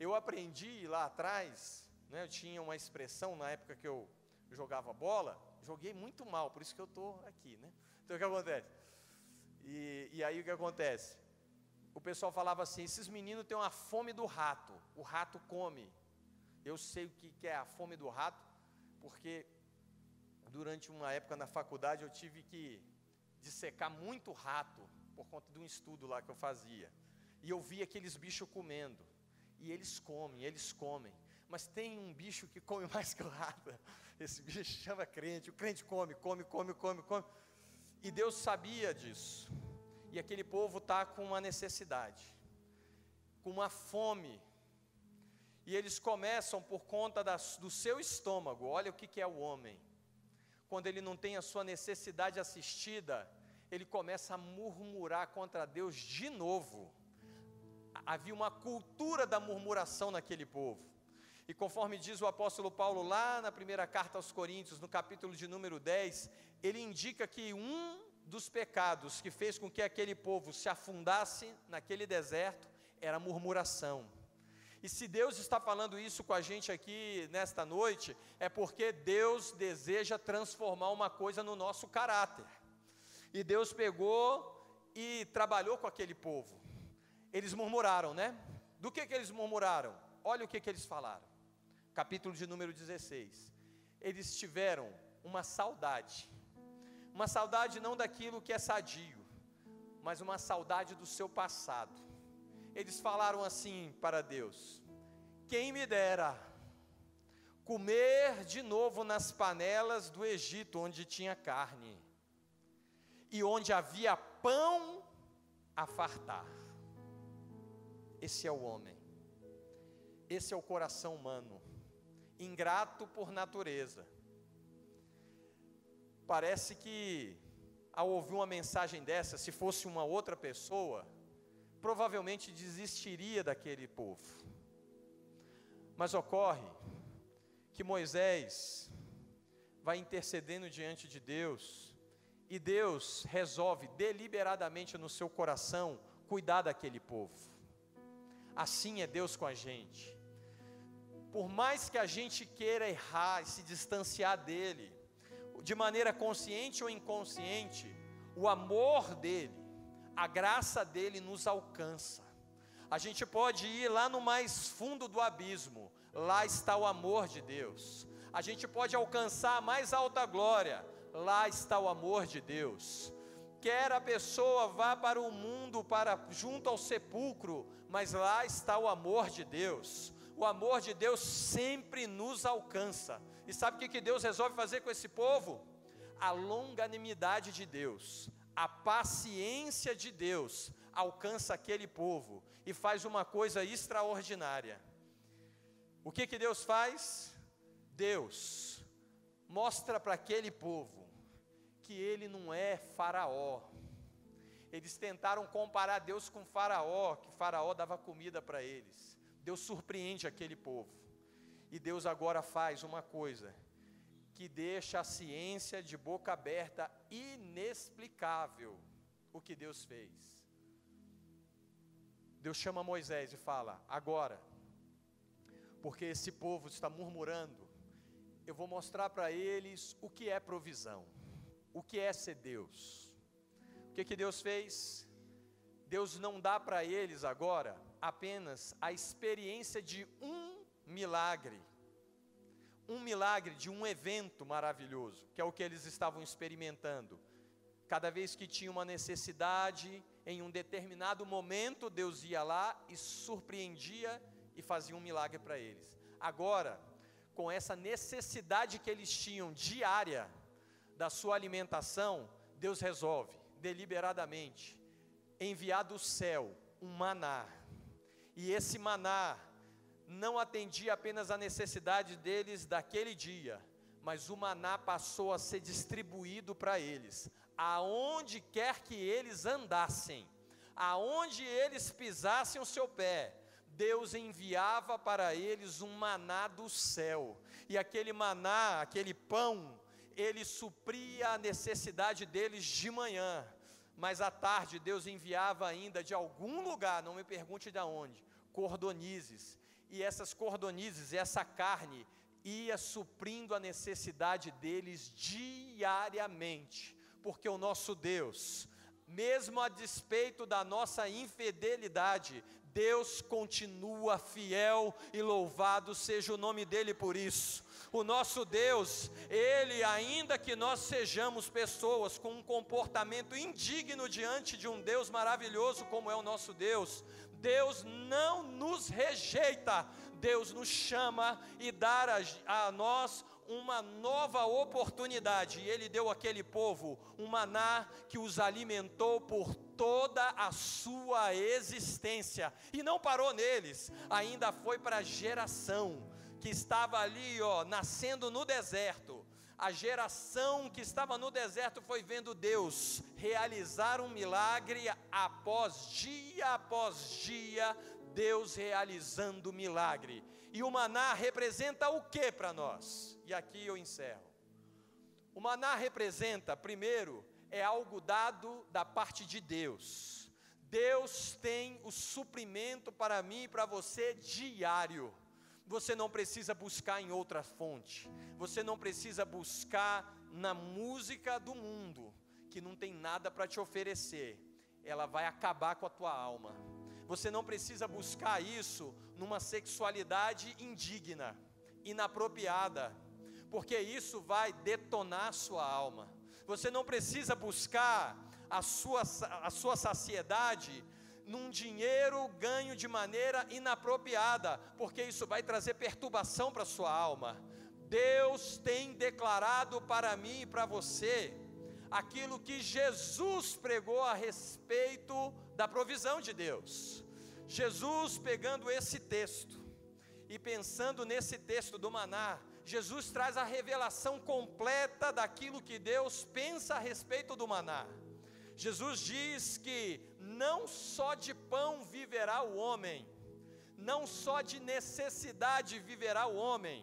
Eu 0.00 0.14
aprendi 0.14 0.86
lá 0.88 1.04
atrás 1.04 1.87
né, 2.10 2.24
eu 2.24 2.28
tinha 2.28 2.62
uma 2.62 2.74
expressão 2.74 3.36
na 3.36 3.50
época 3.50 3.76
que 3.76 3.86
eu 3.86 4.08
jogava 4.50 4.92
bola, 4.92 5.38
joguei 5.62 5.92
muito 5.92 6.24
mal, 6.24 6.50
por 6.50 6.62
isso 6.62 6.74
que 6.74 6.80
eu 6.80 6.86
estou 6.86 7.22
aqui. 7.26 7.56
Né? 7.58 7.70
Então 8.04 8.16
o 8.16 8.18
que 8.18 8.24
acontece? 8.24 8.70
E, 9.64 10.08
e 10.12 10.24
aí 10.24 10.40
o 10.40 10.44
que 10.44 10.50
acontece? 10.50 11.18
O 11.94 12.00
pessoal 12.00 12.32
falava 12.32 12.62
assim: 12.62 12.82
esses 12.82 13.08
meninos 13.08 13.46
têm 13.46 13.56
uma 13.56 13.70
fome 13.70 14.12
do 14.12 14.24
rato, 14.24 14.72
o 14.96 15.02
rato 15.02 15.38
come. 15.40 15.92
Eu 16.64 16.76
sei 16.76 17.06
o 17.06 17.10
que 17.10 17.46
é 17.46 17.56
a 17.56 17.64
fome 17.64 17.96
do 17.96 18.08
rato, 18.08 18.44
porque 19.00 19.46
durante 20.50 20.90
uma 20.90 21.12
época 21.12 21.36
na 21.36 21.46
faculdade 21.46 22.02
eu 22.02 22.10
tive 22.10 22.42
que 22.42 22.82
dissecar 23.40 23.90
muito 23.90 24.32
rato 24.32 24.82
por 25.14 25.26
conta 25.26 25.50
de 25.52 25.58
um 25.58 25.64
estudo 25.64 26.06
lá 26.06 26.20
que 26.22 26.30
eu 26.30 26.34
fazia. 26.34 26.90
E 27.42 27.50
eu 27.50 27.60
via 27.60 27.84
aqueles 27.84 28.16
bichos 28.16 28.48
comendo. 28.48 29.04
E 29.60 29.70
eles 29.72 29.98
comem, 29.98 30.44
eles 30.44 30.72
comem 30.72 31.12
mas 31.48 31.66
tem 31.66 31.98
um 31.98 32.12
bicho 32.12 32.46
que 32.48 32.60
come 32.60 32.86
mais 32.94 33.14
que 33.14 33.22
rato. 33.22 33.74
Esse 34.20 34.42
bicho 34.42 34.64
chama 34.64 35.06
crente. 35.06 35.50
O 35.50 35.52
crente 35.52 35.84
come, 35.84 36.14
come, 36.14 36.44
come, 36.44 36.74
come, 36.74 37.02
come. 37.02 37.24
E 38.02 38.10
Deus 38.10 38.34
sabia 38.34 38.92
disso. 38.92 39.48
E 40.10 40.18
aquele 40.18 40.44
povo 40.44 40.78
está 40.78 41.04
com 41.04 41.24
uma 41.24 41.40
necessidade, 41.40 42.22
com 43.42 43.50
uma 43.50 43.68
fome. 43.68 44.40
E 45.66 45.76
eles 45.76 45.98
começam 45.98 46.62
por 46.62 46.80
conta 46.84 47.22
das, 47.22 47.58
do 47.58 47.70
seu 47.70 48.00
estômago. 48.00 48.66
Olha 48.66 48.90
o 48.90 48.94
que, 48.94 49.06
que 49.06 49.20
é 49.20 49.26
o 49.26 49.38
homem. 49.38 49.78
Quando 50.68 50.86
ele 50.86 51.00
não 51.00 51.16
tem 51.16 51.36
a 51.36 51.42
sua 51.42 51.62
necessidade 51.62 52.40
assistida, 52.40 53.28
ele 53.70 53.84
começa 53.84 54.34
a 54.34 54.38
murmurar 54.38 55.28
contra 55.28 55.66
Deus 55.66 55.94
de 55.94 56.30
novo. 56.30 56.92
Havia 58.06 58.34
uma 58.34 58.50
cultura 58.50 59.26
da 59.26 59.38
murmuração 59.38 60.10
naquele 60.10 60.46
povo. 60.46 60.88
E 61.48 61.54
conforme 61.54 61.96
diz 61.96 62.20
o 62.20 62.26
apóstolo 62.26 62.70
Paulo 62.70 63.02
lá 63.02 63.40
na 63.40 63.50
primeira 63.50 63.86
carta 63.86 64.18
aos 64.18 64.30
Coríntios, 64.30 64.78
no 64.78 64.86
capítulo 64.86 65.34
de 65.34 65.48
número 65.48 65.80
10, 65.80 66.28
ele 66.62 66.78
indica 66.78 67.26
que 67.26 67.54
um 67.54 67.98
dos 68.26 68.50
pecados 68.50 69.22
que 69.22 69.30
fez 69.30 69.58
com 69.58 69.70
que 69.70 69.80
aquele 69.80 70.14
povo 70.14 70.52
se 70.52 70.68
afundasse 70.68 71.50
naquele 71.66 72.06
deserto 72.06 72.68
era 73.00 73.18
murmuração. 73.18 74.06
E 74.82 74.90
se 74.90 75.08
Deus 75.08 75.38
está 75.38 75.58
falando 75.58 75.98
isso 75.98 76.22
com 76.22 76.34
a 76.34 76.42
gente 76.42 76.70
aqui 76.70 77.26
nesta 77.32 77.64
noite, 77.64 78.14
é 78.38 78.50
porque 78.50 78.92
Deus 78.92 79.52
deseja 79.52 80.18
transformar 80.18 80.90
uma 80.90 81.08
coisa 81.08 81.42
no 81.42 81.56
nosso 81.56 81.88
caráter. 81.88 82.44
E 83.32 83.42
Deus 83.42 83.72
pegou 83.72 84.54
e 84.94 85.24
trabalhou 85.32 85.78
com 85.78 85.86
aquele 85.86 86.14
povo. 86.14 86.60
Eles 87.32 87.54
murmuraram, 87.54 88.12
né? 88.12 88.38
Do 88.78 88.92
que, 88.92 89.06
que 89.06 89.14
eles 89.14 89.30
murmuraram? 89.30 89.96
Olha 90.22 90.44
o 90.44 90.48
que, 90.48 90.60
que 90.60 90.68
eles 90.68 90.84
falaram 90.84 91.37
capítulo 92.00 92.32
de 92.40 92.46
número 92.46 92.72
16. 92.72 93.52
Eles 94.08 94.36
tiveram 94.40 94.88
uma 95.24 95.42
saudade, 95.42 96.30
uma 97.12 97.26
saudade 97.26 97.80
não 97.80 97.94
daquilo 97.96 98.40
que 98.40 98.52
é 98.52 98.58
sadio, 98.66 99.20
mas 100.00 100.20
uma 100.20 100.38
saudade 100.38 100.94
do 100.94 101.04
seu 101.04 101.28
passado. 101.28 101.96
Eles 102.72 103.00
falaram 103.00 103.42
assim 103.42 103.92
para 104.00 104.20
Deus: 104.22 104.80
Quem 105.48 105.72
me 105.72 105.84
dera 105.86 106.30
comer 107.64 108.44
de 108.44 108.62
novo 108.62 109.02
nas 109.02 109.32
panelas 109.32 110.08
do 110.08 110.24
Egito, 110.24 110.78
onde 110.78 111.04
tinha 111.04 111.34
carne, 111.34 112.00
e 113.28 113.42
onde 113.42 113.72
havia 113.72 114.16
pão 114.16 115.02
a 115.74 115.84
fartar. 115.84 116.46
Esse 118.22 118.46
é 118.46 118.52
o 118.52 118.62
homem, 118.62 118.96
esse 120.30 120.54
é 120.54 120.56
o 120.56 120.62
coração 120.62 121.16
humano 121.16 121.57
ingrato 122.38 123.06
por 123.06 123.30
natureza. 123.30 124.06
Parece 126.26 126.74
que, 126.74 127.36
ao 127.92 128.08
ouvir 128.10 128.34
uma 128.34 128.46
mensagem 128.46 129.02
dessa, 129.02 129.38
se 129.38 129.50
fosse 129.50 129.86
uma 129.86 130.04
outra 130.04 130.36
pessoa, 130.36 131.06
provavelmente 131.80 132.52
desistiria 132.52 133.42
daquele 133.42 133.86
povo. 133.86 134.22
Mas 135.96 136.14
ocorre 136.14 136.68
que 137.72 137.82
Moisés 137.82 138.90
vai 139.82 139.96
intercedendo 139.96 140.68
diante 140.68 141.08
de 141.08 141.18
Deus, 141.18 141.94
e 142.50 142.58
Deus 142.58 143.24
resolve 143.24 143.88
deliberadamente 143.88 144.96
no 144.96 145.08
seu 145.08 145.28
coração 145.28 145.98
cuidar 146.26 146.62
daquele 146.62 146.98
povo. 146.98 147.34
Assim 148.56 149.02
é 149.02 149.06
Deus 149.06 149.36
com 149.36 149.46
a 149.46 149.54
gente. 149.54 150.17
Por 151.32 151.48
mais 151.48 151.88
que 151.90 151.98
a 151.98 152.06
gente 152.06 152.46
queira 152.46 152.88
errar 152.88 153.42
e 153.42 153.46
se 153.46 153.62
distanciar 153.62 154.38
dele, 154.38 154.92
de 155.62 155.74
maneira 155.74 156.12
consciente 156.12 156.82
ou 156.82 156.90
inconsciente, 156.90 157.94
o 158.34 158.48
amor 158.48 159.14
dele, 159.14 159.54
a 160.16 160.26
graça 160.26 160.84
dele 160.84 161.20
nos 161.20 161.46
alcança. 161.46 162.22
A 162.90 162.96
gente 162.96 163.26
pode 163.26 163.66
ir 163.66 163.88
lá 163.88 164.08
no 164.08 164.20
mais 164.20 164.68
fundo 164.68 165.08
do 165.08 165.20
abismo, 165.20 165.92
lá 166.12 166.46
está 166.46 166.76
o 166.76 166.86
amor 166.86 167.28
de 167.28 167.42
Deus. 167.42 168.06
A 168.32 168.40
gente 168.40 168.66
pode 168.66 168.96
alcançar 168.96 169.56
a 169.58 169.60
mais 169.60 169.92
alta 169.92 170.24
glória, 170.24 170.84
lá 171.12 171.48
está 171.48 171.78
o 171.78 171.88
amor 171.88 172.26
de 172.26 172.40
Deus. 172.40 173.12
Quer 173.60 173.90
a 173.92 174.00
pessoa 174.00 174.68
vá 174.68 174.96
para 174.96 175.20
o 175.20 175.30
mundo, 175.30 175.82
para 175.82 176.18
junto 176.30 176.68
ao 176.68 176.78
sepulcro, 176.78 177.66
mas 177.88 178.12
lá 178.12 178.46
está 178.46 178.78
o 178.78 178.88
amor 178.88 179.28
de 179.28 179.44
Deus. 179.44 180.14
O 180.38 180.44
amor 180.44 180.80
de 180.80 180.94
Deus 180.94 181.18
sempre 181.18 182.06
nos 182.06 182.46
alcança. 182.46 183.20
E 183.44 183.52
sabe 183.52 183.84
o 183.84 183.90
que, 183.90 184.00
Deus 184.00 184.22
resolve 184.22 184.54
fazer 184.54 184.82
com 184.82 184.90
esse 184.90 185.08
povo? 185.08 185.66
A 186.20 186.30
longanimidade 186.30 187.50
de 187.50 187.66
Deus, 187.66 188.30
a 188.54 188.68
paciência 188.68 189.96
de 189.96 190.12
Deus 190.12 190.70
alcança 190.92 191.54
aquele 191.54 191.88
povo 191.88 192.40
e 192.64 192.72
faz 192.72 193.04
uma 193.04 193.24
coisa 193.24 193.64
extraordinária. 193.64 194.80
O 196.04 196.12
que, 196.12 196.24
que 196.24 196.38
Deus 196.38 196.62
faz? 196.62 197.34
Deus 197.96 198.84
mostra 199.48 199.98
para 199.98 200.14
aquele 200.14 200.52
povo 200.52 201.08
que 201.82 201.94
ele 201.94 202.28
não 202.28 202.54
é 202.54 202.76
Faraó. 202.76 203.62
Eles 204.70 204.96
tentaram 204.96 205.44
comparar 205.48 205.98
Deus 205.98 206.28
com 206.28 206.44
Faraó, 206.44 207.16
que 207.16 207.32
Faraó 207.32 207.74
dava 207.74 207.98
comida 207.98 208.40
para 208.40 208.62
eles. 208.62 209.17
Deus 209.48 209.60
surpreende 209.60 210.26
aquele 210.26 210.54
povo. 210.54 210.94
E 211.74 211.78
Deus 211.78 212.04
agora 212.04 212.42
faz 212.56 212.82
uma 212.88 213.02
coisa 213.16 213.48
que 214.34 214.46
deixa 214.46 215.00
a 215.00 215.04
ciência 215.04 215.78
de 215.82 215.96
boca 215.96 216.30
aberta 216.34 216.90
inexplicável 217.10 218.74
o 219.32 219.40
que 219.40 219.54
Deus 219.64 219.78
fez. 219.92 220.12
Deus 222.46 222.58
chama 222.58 222.88
Moisés 222.92 223.32
e 223.32 223.38
fala: 223.38 223.74
Agora, 223.88 224.38
porque 225.80 226.04
esse 226.04 226.30
povo 226.30 226.68
está 226.68 226.90
murmurando, 226.90 227.66
eu 228.46 228.54
vou 228.54 228.68
mostrar 228.76 229.08
para 229.08 229.32
eles 229.32 229.96
o 230.02 230.10
que 230.10 230.28
é 230.28 230.38
provisão, 230.38 231.02
o 231.72 231.82
que 231.82 231.98
é 231.98 232.12
ser 232.12 232.34
Deus. 232.34 232.78
O 233.90 233.94
que, 233.94 234.04
que 234.04 234.22
Deus 234.24 234.42
fez? 234.42 235.08
Deus 235.86 236.18
não 236.18 236.38
dá 236.38 236.60
para 236.60 236.84
eles 236.84 237.24
agora 237.24 237.87
apenas 238.00 238.74
a 238.80 238.92
experiência 238.92 239.80
de 239.80 240.06
um 240.20 240.64
milagre, 240.86 241.60
um 242.88 242.98
milagre 242.98 243.54
de 243.54 243.68
um 243.68 243.86
evento 243.86 244.46
maravilhoso, 244.46 245.28
que 245.34 245.40
é 245.40 245.44
o 245.44 245.52
que 245.52 245.62
eles 245.62 245.84
estavam 245.84 246.22
experimentando. 246.22 247.18
Cada 247.86 248.10
vez 248.10 248.34
que 248.34 248.46
tinha 248.46 248.70
uma 248.70 248.84
necessidade, 248.84 250.04
em 250.26 250.42
um 250.42 250.50
determinado 250.50 251.24
momento, 251.24 251.88
Deus 251.88 252.22
ia 252.24 252.42
lá 252.42 252.78
e 252.88 252.96
surpreendia 252.96 254.22
e 254.56 254.62
fazia 254.62 254.96
um 254.96 255.00
milagre 255.00 255.38
para 255.38 255.58
eles. 255.58 255.98
Agora, 256.20 256.80
com 257.34 257.50
essa 257.50 257.74
necessidade 257.76 258.78
que 258.78 258.90
eles 258.90 259.10
tinham 259.10 259.52
diária 259.52 260.28
da 260.96 261.08
sua 261.08 261.34
alimentação, 261.34 262.28
Deus 262.56 262.80
resolve 262.80 263.32
deliberadamente 263.60 264.76
enviar 265.40 265.84
do 265.84 265.98
céu 265.98 266.52
um 266.82 266.88
maná. 266.88 267.46
E 268.40 268.52
esse 268.52 268.78
maná 268.78 269.36
não 270.06 270.38
atendia 270.38 270.92
apenas 270.92 271.28
a 271.28 271.36
necessidade 271.36 272.14
deles 272.14 272.64
daquele 272.64 273.12
dia, 273.12 273.60
mas 274.00 274.30
o 274.30 274.36
maná 274.36 274.78
passou 274.78 275.32
a 275.32 275.40
ser 275.40 275.58
distribuído 275.58 276.54
para 276.54 276.78
eles, 276.78 277.28
aonde 277.56 278.40
quer 278.40 278.78
que 278.78 278.94
eles 278.94 279.44
andassem, 279.44 280.24
aonde 280.76 281.42
eles 281.42 281.90
pisassem 281.90 282.62
o 282.62 282.64
seu 282.64 282.86
pé, 282.86 283.34
Deus 283.70 284.14
enviava 284.14 284.96
para 284.96 285.34
eles 285.34 285.82
um 285.82 285.94
maná 285.94 286.46
do 286.46 286.68
céu, 286.68 287.36
e 287.68 287.76
aquele 287.76 288.12
maná, 288.12 288.82
aquele 288.82 289.14
pão, 289.14 289.76
ele 290.16 290.44
supria 290.44 291.30
a 291.30 291.38
necessidade 291.38 292.24
deles 292.24 292.64
de 292.64 292.88
manhã, 292.88 293.44
mas 293.96 294.20
à 294.20 294.30
tarde 294.30 294.78
Deus 294.78 295.08
enviava 295.08 295.66
ainda 295.66 296.04
de 296.04 296.14
algum 296.14 296.62
lugar, 296.62 297.02
não 297.02 297.16
me 297.16 297.24
pergunte 297.24 297.68
de 297.72 297.80
onde, 297.80 298.27
cordonizes, 298.58 299.56
e 299.88 300.02
essas 300.02 300.34
cordonizes, 300.34 301.12
essa 301.12 301.44
carne, 301.44 302.04
ia 302.42 302.76
suprindo 302.76 303.54
a 303.54 303.60
necessidade 303.60 304.50
deles 304.50 305.12
diariamente, 305.14 306.96
porque 307.22 307.48
o 307.48 307.56
nosso 307.56 307.94
Deus, 307.94 308.66
mesmo 309.06 309.60
a 309.60 309.68
despeito 309.68 310.44
da 310.44 310.64
nossa 310.64 311.08
infidelidade, 311.08 312.42
Deus 312.74 313.20
continua 313.22 314.18
fiel 314.18 314.92
e 315.12 315.22
louvado 315.22 315.94
seja 315.94 316.34
o 316.34 316.36
nome 316.36 316.64
dele 316.64 316.92
por 316.92 317.16
isso. 317.16 317.64
O 317.90 318.04
nosso 318.04 318.44
Deus, 318.44 319.10
ele, 319.30 319.82
ainda 319.84 320.36
que 320.36 320.54
nós 320.54 320.80
sejamos 320.80 321.48
pessoas 321.48 322.18
com 322.18 322.34
um 322.34 322.42
comportamento 322.42 323.36
indigno 323.36 324.08
diante 324.08 324.56
de 324.56 324.68
um 324.68 324.82
Deus 324.82 325.08
maravilhoso 325.08 325.86
como 325.86 326.10
é 326.10 326.16
o 326.16 326.22
nosso 326.22 326.52
Deus, 326.52 327.02
Deus 327.40 327.84
não 327.84 328.42
nos 328.42 328.88
rejeita, 328.88 329.86
Deus 330.14 330.52
nos 330.52 330.68
chama 330.68 331.40
e 331.58 331.70
dá 331.70 332.22
a, 332.46 332.66
a 332.66 332.72
nós 332.72 333.24
uma 333.48 333.80
nova 333.80 334.44
oportunidade. 334.44 335.60
E 335.60 335.68
Ele 335.68 335.88
deu 335.88 336.10
àquele 336.10 336.42
povo 336.42 336.98
um 337.18 337.26
maná 337.26 337.88
que 338.08 338.18
os 338.18 338.38
alimentou 338.38 339.20
por 339.20 339.54
toda 339.54 340.22
a 340.36 340.52
sua 340.52 341.34
existência. 341.34 342.52
E 342.72 342.82
não 342.82 343.00
parou 343.00 343.32
neles, 343.32 343.90
ainda 344.10 344.52
foi 344.52 344.78
para 344.78 344.98
a 344.98 345.02
geração 345.02 346.02
que 346.40 346.50
estava 346.50 346.98
ali, 346.98 347.40
ó, 347.40 347.64
nascendo 347.64 348.30
no 348.30 348.44
deserto. 348.44 349.17
A 349.58 349.72
geração 349.72 350.70
que 350.70 350.80
estava 350.80 351.18
no 351.18 351.32
deserto 351.32 351.82
foi 351.82 352.00
vendo 352.00 352.32
Deus 352.32 353.02
realizar 353.16 354.00
um 354.00 354.08
milagre 354.08 354.84
após 355.10 355.90
dia 355.90 356.54
após 356.54 357.18
dia, 357.24 357.76
Deus 358.14 358.54
realizando 358.54 359.52
milagre. 359.52 360.22
E 360.52 360.62
o 360.62 360.70
maná 360.70 361.12
representa 361.12 361.88
o 361.88 362.02
que 362.04 362.30
para 362.30 362.52
nós? 362.52 363.18
E 363.24 363.34
aqui 363.34 363.66
eu 363.66 363.76
encerro. 363.76 364.22
O 365.34 365.40
maná 365.40 365.74
representa, 365.74 366.56
primeiro, 366.56 367.24
é 367.50 367.62
algo 367.62 368.00
dado 368.00 368.64
da 368.70 368.84
parte 368.84 369.26
de 369.26 369.40
Deus. 369.40 370.30
Deus 370.70 371.36
tem 371.42 371.80
o 371.82 371.90
suprimento 371.90 372.92
para 372.92 373.20
mim 373.22 373.42
e 373.42 373.48
para 373.48 373.66
você 373.66 374.14
diário. 374.14 375.12
Você 375.68 375.94
não 375.94 376.08
precisa 376.08 376.54
buscar 376.54 377.00
em 377.02 377.12
outra 377.12 377.42
fonte. 377.42 378.10
Você 378.38 378.62
não 378.62 378.78
precisa 378.78 379.24
buscar 379.24 379.96
na 380.32 380.54
música 380.54 381.38
do 381.38 381.54
mundo, 381.54 382.12
que 382.50 382.60
não 382.60 382.74
tem 382.74 382.94
nada 382.94 383.30
para 383.30 383.46
te 383.46 383.60
oferecer. 383.60 384.40
Ela 384.82 385.04
vai 385.04 385.26
acabar 385.26 385.76
com 385.76 385.84
a 385.84 385.90
tua 385.90 386.12
alma. 386.12 386.54
Você 387.06 387.30
não 387.30 387.44
precisa 387.44 387.86
buscar 387.86 388.42
isso 388.42 388.94
numa 389.16 389.40
sexualidade 389.40 390.56
indigna, 390.58 391.36
inapropriada, 391.84 392.94
porque 393.50 393.78
isso 393.78 394.20
vai 394.20 394.52
detonar 394.52 395.28
a 395.28 395.32
sua 395.32 395.64
alma. 395.64 396.08
Você 396.46 396.70
não 396.70 396.84
precisa 396.84 397.34
buscar 397.34 398.16
a 398.48 398.62
sua, 398.62 399.02
a 399.42 399.50
sua 399.50 399.76
saciedade 399.76 400.82
num 401.28 401.50
dinheiro 401.50 402.26
ganho 402.40 402.74
de 402.74 402.88
maneira 402.88 403.46
inapropriada, 403.50 404.58
porque 404.78 405.02
isso 405.02 405.26
vai 405.26 405.42
trazer 405.42 405.74
perturbação 405.74 406.50
para 406.50 406.64
sua 406.64 406.90
alma. 406.90 407.36
Deus 407.88 408.58
tem 408.58 408.94
declarado 408.94 409.80
para 409.82 410.16
mim 410.16 410.40
e 410.40 410.46
para 410.46 410.64
você 410.64 411.32
aquilo 411.90 412.40
que 412.40 412.60
Jesus 412.60 413.56
pregou 413.56 414.02
a 414.02 414.14
respeito 414.14 415.32
da 415.54 415.68
provisão 415.68 416.20
de 416.20 416.32
Deus. 416.32 417.04
Jesus 417.46 418.18
pegando 418.18 418.70
esse 418.70 418.98
texto 418.98 419.58
e 420.28 420.38
pensando 420.38 421.04
nesse 421.04 421.38
texto 421.38 421.78
do 421.78 421.90
maná, 421.90 422.38
Jesus 422.64 423.10
traz 423.10 423.36
a 423.36 423.44
revelação 423.44 424.18
completa 424.18 425.10
daquilo 425.10 425.62
que 425.62 425.78
Deus 425.78 426.24
pensa 426.32 426.74
a 426.74 426.78
respeito 426.78 427.34
do 427.36 427.48
maná. 427.48 427.86
Jesus 428.64 428.98
diz 428.98 429.56
que 429.56 430.00
não 430.18 430.66
só 430.66 431.10
de 431.14 431.32
pão 431.32 431.84
viverá 431.96 432.38
o 432.42 432.56
homem, 432.56 433.06
não 433.90 434.00
só 434.04 434.36
de 434.42 434.58
necessidade 434.58 435.78
viverá 435.90 436.26
o 436.26 436.34
homem, 436.34 436.78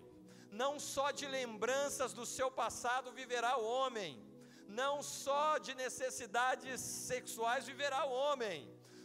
não 0.49 0.79
só 0.79 1.11
de 1.11 1.25
lembranças 1.27 2.13
do 2.13 2.25
seu 2.25 2.49
passado 2.49 3.11
viverá 3.11 3.57
o 3.57 3.65
homem, 3.65 4.11
não 4.69 5.03
só 5.03 5.57
de 5.57 5.75
necessidades 5.75 6.79
sexuais 6.79 7.65
viverá 7.65 8.05
o 8.05 8.13
homem, 8.23 8.57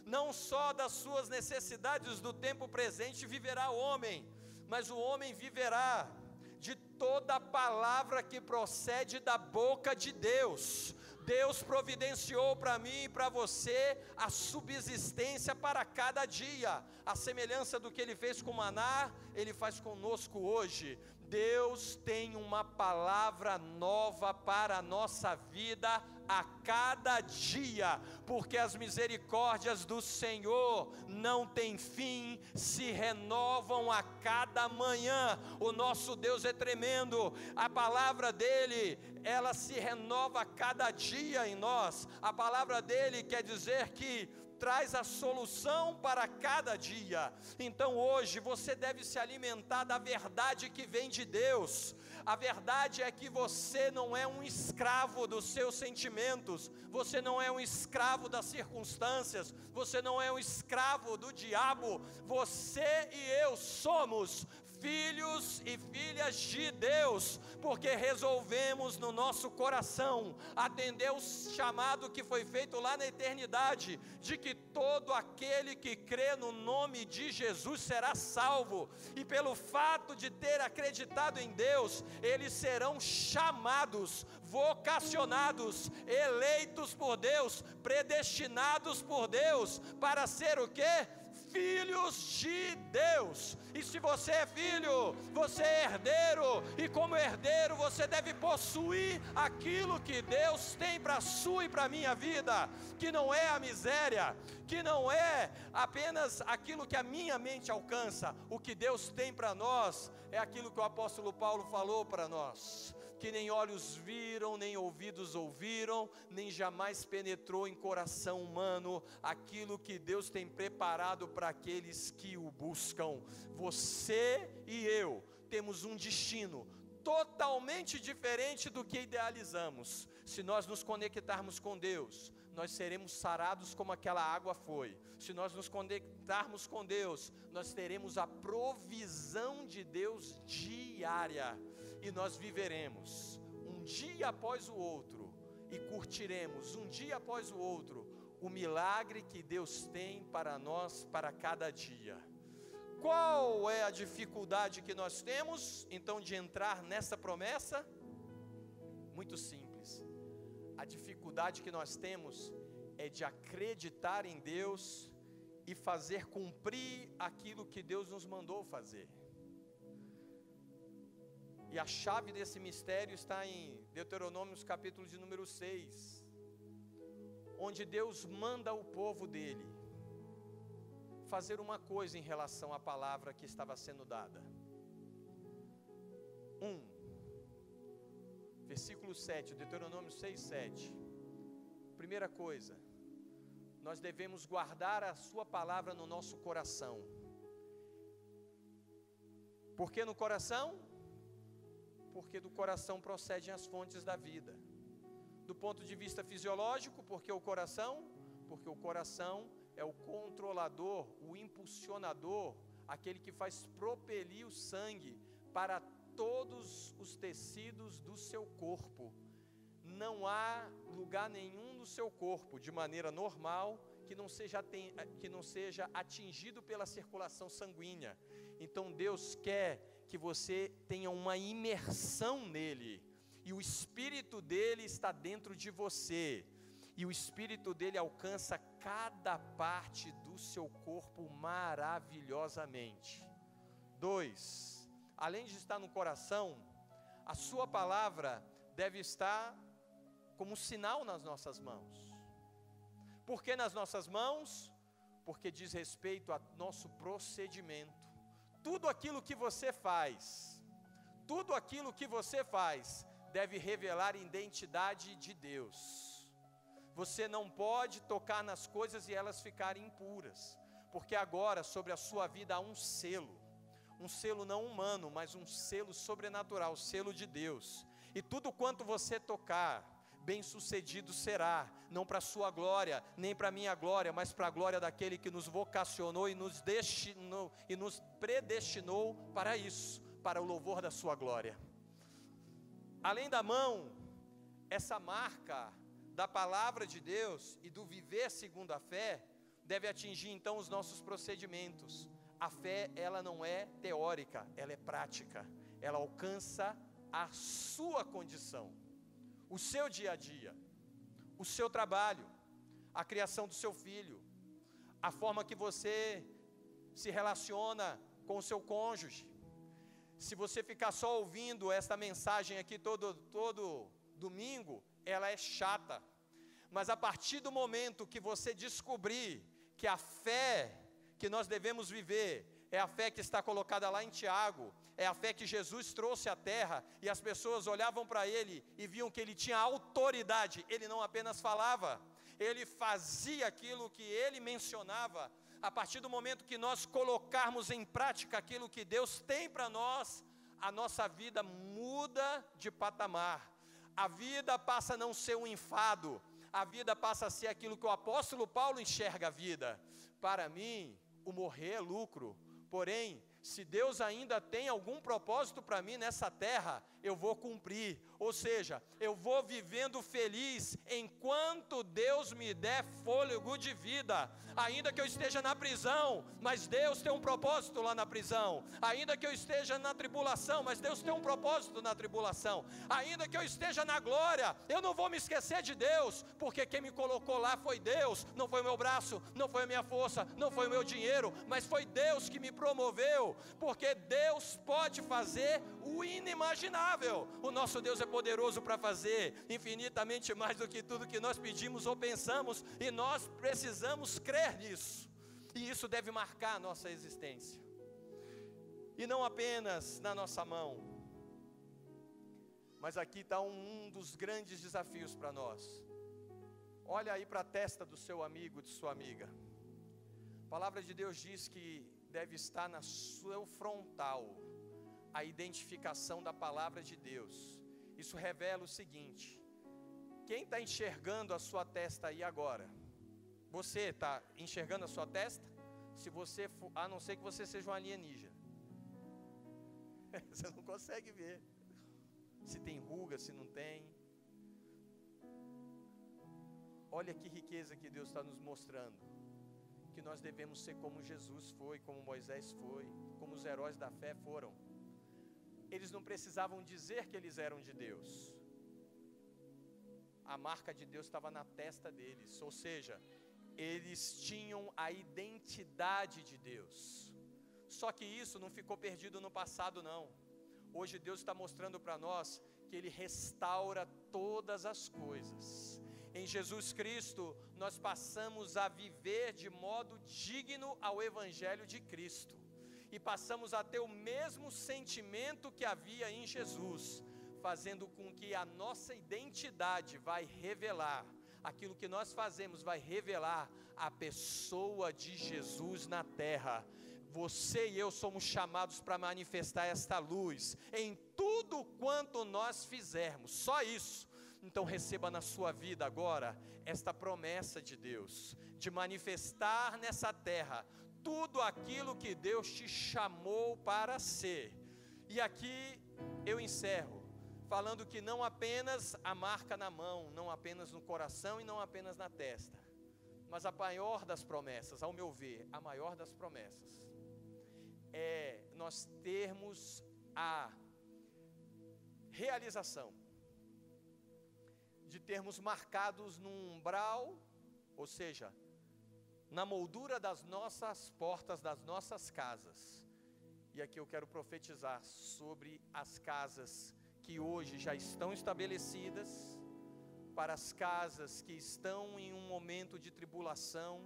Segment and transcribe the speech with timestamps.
[0.05, 4.25] não só das suas necessidades do tempo presente viverá o homem,
[4.69, 6.09] mas o homem viverá
[6.57, 10.95] de toda palavra que procede da boca de Deus.
[11.31, 16.83] Deus providenciou para mim e para você a subsistência para cada dia.
[17.05, 20.99] A semelhança do que ele fez com Maná, ele faz conosco hoje.
[21.29, 26.03] Deus tem uma palavra nova para a nossa vida
[26.39, 34.69] a cada dia, porque as misericórdias do Senhor não têm fim, se renovam a cada
[34.69, 35.37] manhã.
[35.59, 41.55] O nosso Deus é tremendo, a palavra dele, ela se renova a cada dia em
[41.55, 42.07] nós.
[42.21, 47.33] A palavra dele quer dizer que traz a solução para cada dia.
[47.57, 51.95] Então hoje você deve se alimentar da verdade que vem de Deus.
[52.25, 57.51] A verdade é que você não é um escravo dos seus sentimentos, você não é
[57.51, 62.01] um escravo das circunstâncias, você não é um escravo do diabo.
[62.27, 64.45] Você e eu somos
[64.81, 72.43] filhos e filhas de Deus, porque resolvemos no nosso coração atender o chamado que foi
[72.43, 78.15] feito lá na eternidade, de que todo aquele que crê no nome de Jesus será
[78.15, 87.15] salvo, e pelo fato de ter acreditado em Deus, eles serão chamados, vocacionados, eleitos por
[87.17, 91.20] Deus, predestinados por Deus, para ser o que?
[91.51, 93.57] Filhos de Deus.
[93.73, 99.99] E se você é filho, você é herdeiro, e como herdeiro você deve possuir aquilo
[99.99, 103.59] que Deus tem para a sua e para a minha vida, que não é a
[103.59, 104.35] miséria,
[104.67, 109.53] que não é apenas aquilo que a minha mente alcança, o que Deus tem para
[109.53, 114.75] nós é aquilo que o apóstolo Paulo falou para nós que nem olhos viram, nem
[114.75, 122.09] ouvidos ouviram, nem jamais penetrou em coração humano aquilo que Deus tem preparado para aqueles
[122.17, 123.21] que o buscam.
[123.55, 126.67] Você e eu temos um destino
[127.03, 130.09] totalmente diferente do que idealizamos.
[130.25, 134.97] Se nós nos conectarmos com Deus, nós seremos sarados como aquela água foi.
[135.19, 141.55] Se nós nos conectarmos com Deus, nós teremos a provisão de Deus diária
[142.01, 145.33] e nós viveremos um dia após o outro
[145.69, 148.07] e curtiremos um dia após o outro
[148.41, 152.17] o milagre que Deus tem para nós para cada dia.
[152.99, 157.85] Qual é a dificuldade que nós temos então de entrar nessa promessa?
[159.15, 159.71] Muito simples
[160.81, 162.51] a dificuldade que nós temos
[162.97, 165.11] é de acreditar em Deus
[165.67, 169.07] e fazer cumprir aquilo que Deus nos mandou fazer.
[171.73, 173.59] E a chave desse mistério está em
[173.93, 176.21] Deuteronômio, capítulo de número 6,
[177.57, 179.67] onde Deus manda o povo dele
[181.33, 184.43] fazer uma coisa em relação à palavra que estava sendo dada.
[186.69, 186.77] Um,
[188.73, 190.93] versículo 7, Deuteronômio 6, 7.
[191.95, 192.75] Primeira coisa,
[193.81, 196.95] nós devemos guardar a Sua palavra no nosso coração.
[199.77, 200.90] Por que no coração?
[202.13, 204.53] Porque do coração procedem as fontes da vida.
[205.45, 207.93] Do ponto de vista fisiológico, porque o coração?
[208.47, 212.55] Porque o coração é o controlador, o impulsionador,
[212.87, 215.19] aquele que faz propelir o sangue
[215.53, 215.81] para
[216.15, 219.13] todos os tecidos do seu corpo.
[219.83, 224.63] Não há lugar nenhum no seu corpo, de maneira normal, que não seja,
[225.19, 228.17] que não seja atingido pela circulação sanguínea.
[228.59, 230.57] Então Deus quer que você
[230.89, 233.01] tenha uma imersão nele,
[233.45, 236.45] e o Espírito dele está dentro de você,
[236.97, 238.57] e o Espírito dele alcança
[238.87, 243.23] cada parte do seu corpo maravilhosamente.
[243.97, 244.85] Dois,
[245.15, 246.45] além de estar no coração,
[247.25, 248.43] a Sua palavra
[248.75, 249.57] deve estar
[250.35, 251.97] como sinal nas nossas mãos.
[253.25, 254.69] Por que nas nossas mãos?
[255.23, 258.00] Porque diz respeito ao nosso procedimento.
[258.63, 260.23] Tudo aquilo que você faz,
[261.27, 265.77] tudo aquilo que você faz, deve revelar identidade de Deus.
[266.93, 270.59] Você não pode tocar nas coisas e elas ficarem impuras,
[270.91, 273.41] porque agora sobre a sua vida há um selo
[274.01, 277.85] um selo não humano, mas um selo sobrenatural, selo de Deus.
[278.15, 279.87] E tudo quanto você tocar,
[280.21, 284.49] bem-sucedido será, não para a sua glória, nem para a minha glória, mas para a
[284.49, 290.45] glória daquele que nos vocacionou e nos destinou e nos predestinou para isso, para o
[290.45, 291.57] louvor da sua glória.
[293.03, 293.91] Além da mão,
[294.69, 295.73] essa marca
[296.13, 299.23] da palavra de Deus e do viver segundo a fé
[299.63, 302.07] deve atingir então os nossos procedimentos.
[302.39, 305.45] A fé, ela não é teórica, ela é prática.
[305.81, 306.75] Ela alcança
[307.11, 308.71] a sua condição
[309.55, 310.51] o seu dia a dia,
[311.43, 312.25] o seu trabalho,
[313.01, 314.17] a criação do seu filho,
[315.09, 315.95] a forma que você
[317.01, 317.87] se relaciona
[318.27, 319.25] com o seu cônjuge.
[320.25, 323.07] Se você ficar só ouvindo esta mensagem aqui todo,
[323.39, 323.63] todo
[324.25, 324.75] domingo,
[325.13, 325.97] ela é chata.
[326.69, 329.31] Mas a partir do momento que você descobrir
[329.75, 330.53] que a fé
[331.19, 332.33] que nós devemos viver
[332.71, 336.29] é a fé que está colocada lá em Tiago, é a fé que Jesus trouxe
[336.29, 340.87] à terra, e as pessoas olhavam para ele e viam que ele tinha autoridade, ele
[340.87, 342.01] não apenas falava,
[342.39, 345.31] ele fazia aquilo que ele mencionava.
[345.61, 350.23] A partir do momento que nós colocarmos em prática aquilo que Deus tem para nós,
[350.59, 353.51] a nossa vida muda de patamar.
[353.95, 357.85] A vida passa a não ser um enfado, a vida passa a ser aquilo que
[357.85, 359.79] o apóstolo Paulo enxerga a vida.
[360.19, 362.35] Para mim, o morrer é lucro,
[362.71, 367.99] Porém, se Deus ainda tem algum propósito para mim nessa terra, eu vou cumprir.
[368.21, 374.29] Ou seja, eu vou vivendo feliz enquanto Deus me der fôlego de vida.
[374.55, 378.63] Ainda que eu esteja na prisão, mas Deus tem um propósito lá na prisão.
[378.79, 382.63] Ainda que eu esteja na tribulação, mas Deus tem um propósito na tribulação.
[382.89, 386.81] Ainda que eu esteja na glória, eu não vou me esquecer de Deus, porque quem
[386.81, 390.27] me colocou lá foi Deus, não foi o meu braço, não foi a minha força,
[390.37, 395.61] não foi o meu dinheiro, mas foi Deus que me promoveu porque Deus pode fazer
[395.81, 397.27] o inimaginável.
[397.41, 401.85] O nosso Deus é poderoso para fazer infinitamente mais do que tudo que nós pedimos
[401.85, 405.09] ou pensamos, e nós precisamos crer nisso.
[405.55, 407.59] E isso deve marcar a nossa existência.
[408.97, 410.69] E não apenas na nossa mão,
[412.79, 415.61] mas aqui está um, dos grandes desafios para nós.
[416.85, 419.29] Olha aí para a testa do seu amigo, de sua amiga.
[420.45, 424.23] A palavra de Deus diz que deve estar na seu frontal
[425.13, 427.60] a identificação da palavra de Deus.
[428.01, 429.27] Isso revela o seguinte:
[430.29, 432.67] quem está enxergando a sua testa aí agora?
[433.57, 434.11] Você está
[434.45, 435.47] enxergando a sua testa?
[436.01, 438.37] Se você for, a não ser que você seja um alienígena,
[440.31, 441.35] você não consegue ver
[442.51, 443.79] se tem ruga, se não tem.
[446.99, 449.11] Olha que riqueza que Deus está nos mostrando
[449.93, 452.85] que nós devemos ser como Jesus foi, como Moisés foi,
[453.19, 454.51] como os heróis da fé foram.
[455.75, 458.07] Eles não precisavam dizer que eles eram de Deus.
[460.33, 462.95] A marca de Deus estava na testa deles, ou seja,
[463.57, 466.75] eles tinham a identidade de Deus.
[467.79, 470.03] Só que isso não ficou perdido no passado, não.
[470.79, 473.85] Hoje Deus está mostrando para nós que Ele restaura
[474.17, 475.45] todas as coisas.
[476.13, 477.23] Em Jesus Cristo,
[477.55, 482.35] nós passamos a viver de modo digno ao Evangelho de Cristo,
[482.91, 487.03] e passamos a ter o mesmo sentimento que havia em Jesus,
[487.41, 491.05] fazendo com que a nossa identidade vai revelar,
[491.43, 496.65] aquilo que nós fazemos vai revelar a pessoa de Jesus na terra.
[497.09, 503.61] Você e eu somos chamados para manifestar esta luz em tudo quanto nós fizermos, só
[503.63, 504.11] isso
[504.43, 510.65] então receba na sua vida agora esta promessa de Deus, de manifestar nessa terra
[511.03, 514.53] tudo aquilo que Deus te chamou para ser.
[515.07, 515.79] E aqui
[516.25, 517.03] eu encerro,
[517.47, 521.97] falando que não apenas a marca na mão, não apenas no coração e não apenas
[521.97, 522.57] na testa,
[523.29, 526.81] mas a maior das promessas, ao meu ver, a maior das promessas,
[527.93, 529.83] é nós termos
[530.15, 530.51] a
[532.11, 532.93] realização
[534.87, 537.17] de termos marcados num umbral,
[537.75, 538.33] ou seja,
[539.31, 542.59] na moldura das nossas portas, das nossas casas.
[543.53, 549.09] E aqui eu quero profetizar sobre as casas que hoje já estão estabelecidas,
[550.13, 553.79] para as casas que estão em um momento de tribulação,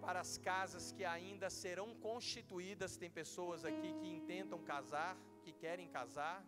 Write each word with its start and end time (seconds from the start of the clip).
para 0.00 0.20
as 0.20 0.38
casas 0.38 0.92
que 0.92 1.04
ainda 1.04 1.50
serão 1.50 1.94
constituídas. 1.96 2.96
Tem 2.96 3.10
pessoas 3.10 3.66
aqui 3.66 3.92
que 4.00 4.08
intentam 4.08 4.62
casar, 4.62 5.14
que 5.42 5.52
querem 5.52 5.88
casar, 5.88 6.42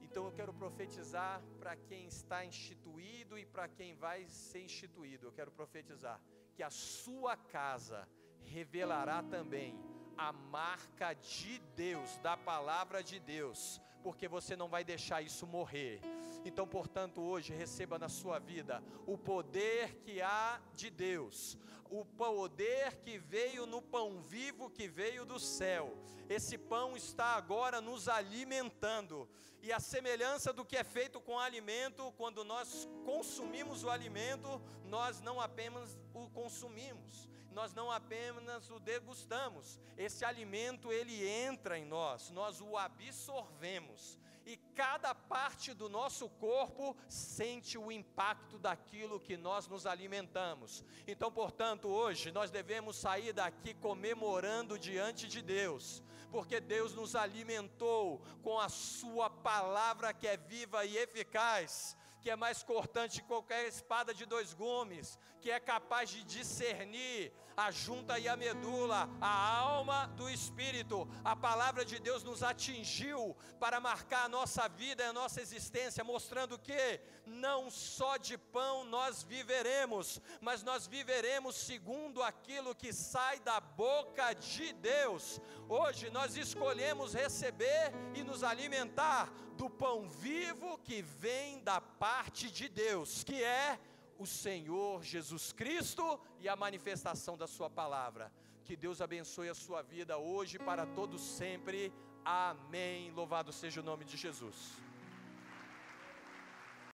então 0.00 0.24
eu 0.24 0.32
quero 0.32 0.54
profetizar 0.54 1.42
para 1.58 1.76
quem 1.76 2.06
está 2.06 2.42
instituído 2.42 3.38
e 3.38 3.44
para 3.44 3.68
quem 3.68 3.94
vai 3.94 4.26
ser 4.28 4.62
instituído. 4.62 5.26
Eu 5.26 5.32
quero 5.32 5.50
profetizar 5.50 6.18
que 6.56 6.62
a 6.62 6.70
sua 6.70 7.36
casa 7.36 8.08
revelará 8.42 9.22
também 9.22 9.78
a 10.16 10.32
marca 10.32 11.14
de 11.14 11.58
Deus, 11.74 12.18
da 12.18 12.36
palavra 12.36 13.02
de 13.02 13.18
Deus, 13.18 13.80
porque 14.02 14.28
você 14.28 14.56
não 14.56 14.68
vai 14.68 14.84
deixar 14.84 15.22
isso 15.22 15.46
morrer. 15.46 16.00
Então, 16.44 16.66
portanto, 16.66 17.20
hoje 17.20 17.52
receba 17.52 17.98
na 17.98 18.08
sua 18.08 18.38
vida 18.38 18.82
o 19.06 19.18
poder 19.18 19.96
que 19.96 20.22
há 20.22 20.60
de 20.74 20.90
Deus, 20.90 21.58
o 21.90 22.04
poder 22.04 22.96
que 22.98 23.18
veio 23.18 23.66
no 23.66 23.82
pão 23.82 24.20
vivo 24.20 24.70
que 24.70 24.86
veio 24.86 25.24
do 25.24 25.40
céu. 25.40 25.96
Esse 26.28 26.56
pão 26.56 26.96
está 26.96 27.36
agora 27.36 27.80
nos 27.80 28.08
alimentando, 28.08 29.28
e 29.62 29.72
a 29.72 29.80
semelhança 29.80 30.52
do 30.52 30.64
que 30.64 30.76
é 30.76 30.84
feito 30.84 31.20
com 31.20 31.32
o 31.32 31.38
alimento, 31.40 32.12
quando 32.16 32.44
nós 32.44 32.88
consumimos 33.04 33.82
o 33.82 33.90
alimento, 33.90 34.62
nós 34.84 35.20
não 35.20 35.40
apenas 35.40 35.98
o 36.14 36.28
consumimos, 36.30 37.28
nós 37.56 37.72
não 37.72 37.90
apenas 37.90 38.70
o 38.70 38.78
degustamos. 38.78 39.80
Esse 39.96 40.26
alimento 40.26 40.92
ele 40.92 41.26
entra 41.26 41.78
em 41.78 41.86
nós, 41.86 42.30
nós 42.30 42.60
o 42.60 42.76
absorvemos 42.76 44.18
e 44.44 44.58
cada 44.74 45.14
parte 45.14 45.72
do 45.72 45.88
nosso 45.88 46.28
corpo 46.28 46.94
sente 47.08 47.78
o 47.78 47.90
impacto 47.90 48.58
daquilo 48.58 49.18
que 49.18 49.38
nós 49.38 49.66
nos 49.66 49.86
alimentamos. 49.86 50.84
Então, 51.06 51.32
portanto, 51.32 51.88
hoje 51.88 52.30
nós 52.30 52.50
devemos 52.50 52.94
sair 52.96 53.32
daqui 53.32 53.72
comemorando 53.72 54.78
diante 54.78 55.26
de 55.26 55.40
Deus, 55.40 56.02
porque 56.30 56.60
Deus 56.60 56.94
nos 56.94 57.16
alimentou 57.16 58.20
com 58.42 58.60
a 58.60 58.68
Sua 58.68 59.30
palavra 59.30 60.12
que 60.12 60.28
é 60.28 60.36
viva 60.36 60.84
e 60.84 60.98
eficaz 60.98 61.96
que 62.26 62.30
é 62.30 62.34
mais 62.34 62.60
cortante 62.60 63.22
que 63.22 63.28
qualquer 63.28 63.68
espada 63.68 64.12
de 64.12 64.26
dois 64.26 64.52
gumes, 64.52 65.16
que 65.40 65.48
é 65.48 65.60
capaz 65.60 66.10
de 66.10 66.24
discernir 66.24 67.32
a 67.56 67.70
junta 67.70 68.18
e 68.18 68.28
a 68.28 68.36
medula, 68.36 69.08
a 69.20 69.56
alma 69.58 70.06
do 70.16 70.28
espírito. 70.28 71.08
A 71.24 71.34
palavra 71.34 71.84
de 71.84 71.98
Deus 71.98 72.22
nos 72.22 72.42
atingiu 72.42 73.34
para 73.58 73.80
marcar 73.80 74.24
a 74.24 74.28
nossa 74.28 74.68
vida 74.68 75.02
e 75.02 75.06
a 75.06 75.12
nossa 75.12 75.40
existência, 75.40 76.04
mostrando 76.04 76.58
que 76.58 77.00
não 77.24 77.70
só 77.70 78.16
de 78.18 78.36
pão 78.36 78.84
nós 78.84 79.22
viveremos, 79.22 80.20
mas 80.40 80.62
nós 80.62 80.86
viveremos 80.86 81.56
segundo 81.56 82.22
aquilo 82.22 82.74
que 82.74 82.92
sai 82.92 83.40
da 83.40 83.58
boca 83.58 84.34
de 84.34 84.72
Deus. 84.74 85.40
Hoje 85.68 86.10
nós 86.10 86.36
escolhemos 86.36 87.14
receber 87.14 87.92
e 88.14 88.22
nos 88.22 88.44
alimentar 88.44 89.32
do 89.56 89.70
pão 89.70 90.08
vivo 90.08 90.78
que 90.78 91.00
vem 91.00 91.60
da 91.60 91.80
parte 91.80 92.50
de 92.50 92.68
Deus, 92.68 93.24
que 93.24 93.42
é 93.42 93.78
o 94.18 94.26
Senhor 94.26 95.02
Jesus 95.02 95.52
Cristo 95.52 96.18
e 96.40 96.48
a 96.48 96.56
manifestação 96.56 97.36
da 97.36 97.46
Sua 97.46 97.68
palavra. 97.68 98.32
Que 98.64 98.76
Deus 98.76 99.00
abençoe 99.00 99.48
a 99.48 99.54
sua 99.54 99.80
vida 99.80 100.18
hoje 100.18 100.58
para 100.58 100.84
todos 100.84 101.22
sempre. 101.22 101.92
Amém. 102.24 103.12
Louvado 103.12 103.52
seja 103.52 103.80
o 103.80 103.84
nome 103.84 104.04
de 104.04 104.16
Jesus. 104.16 104.85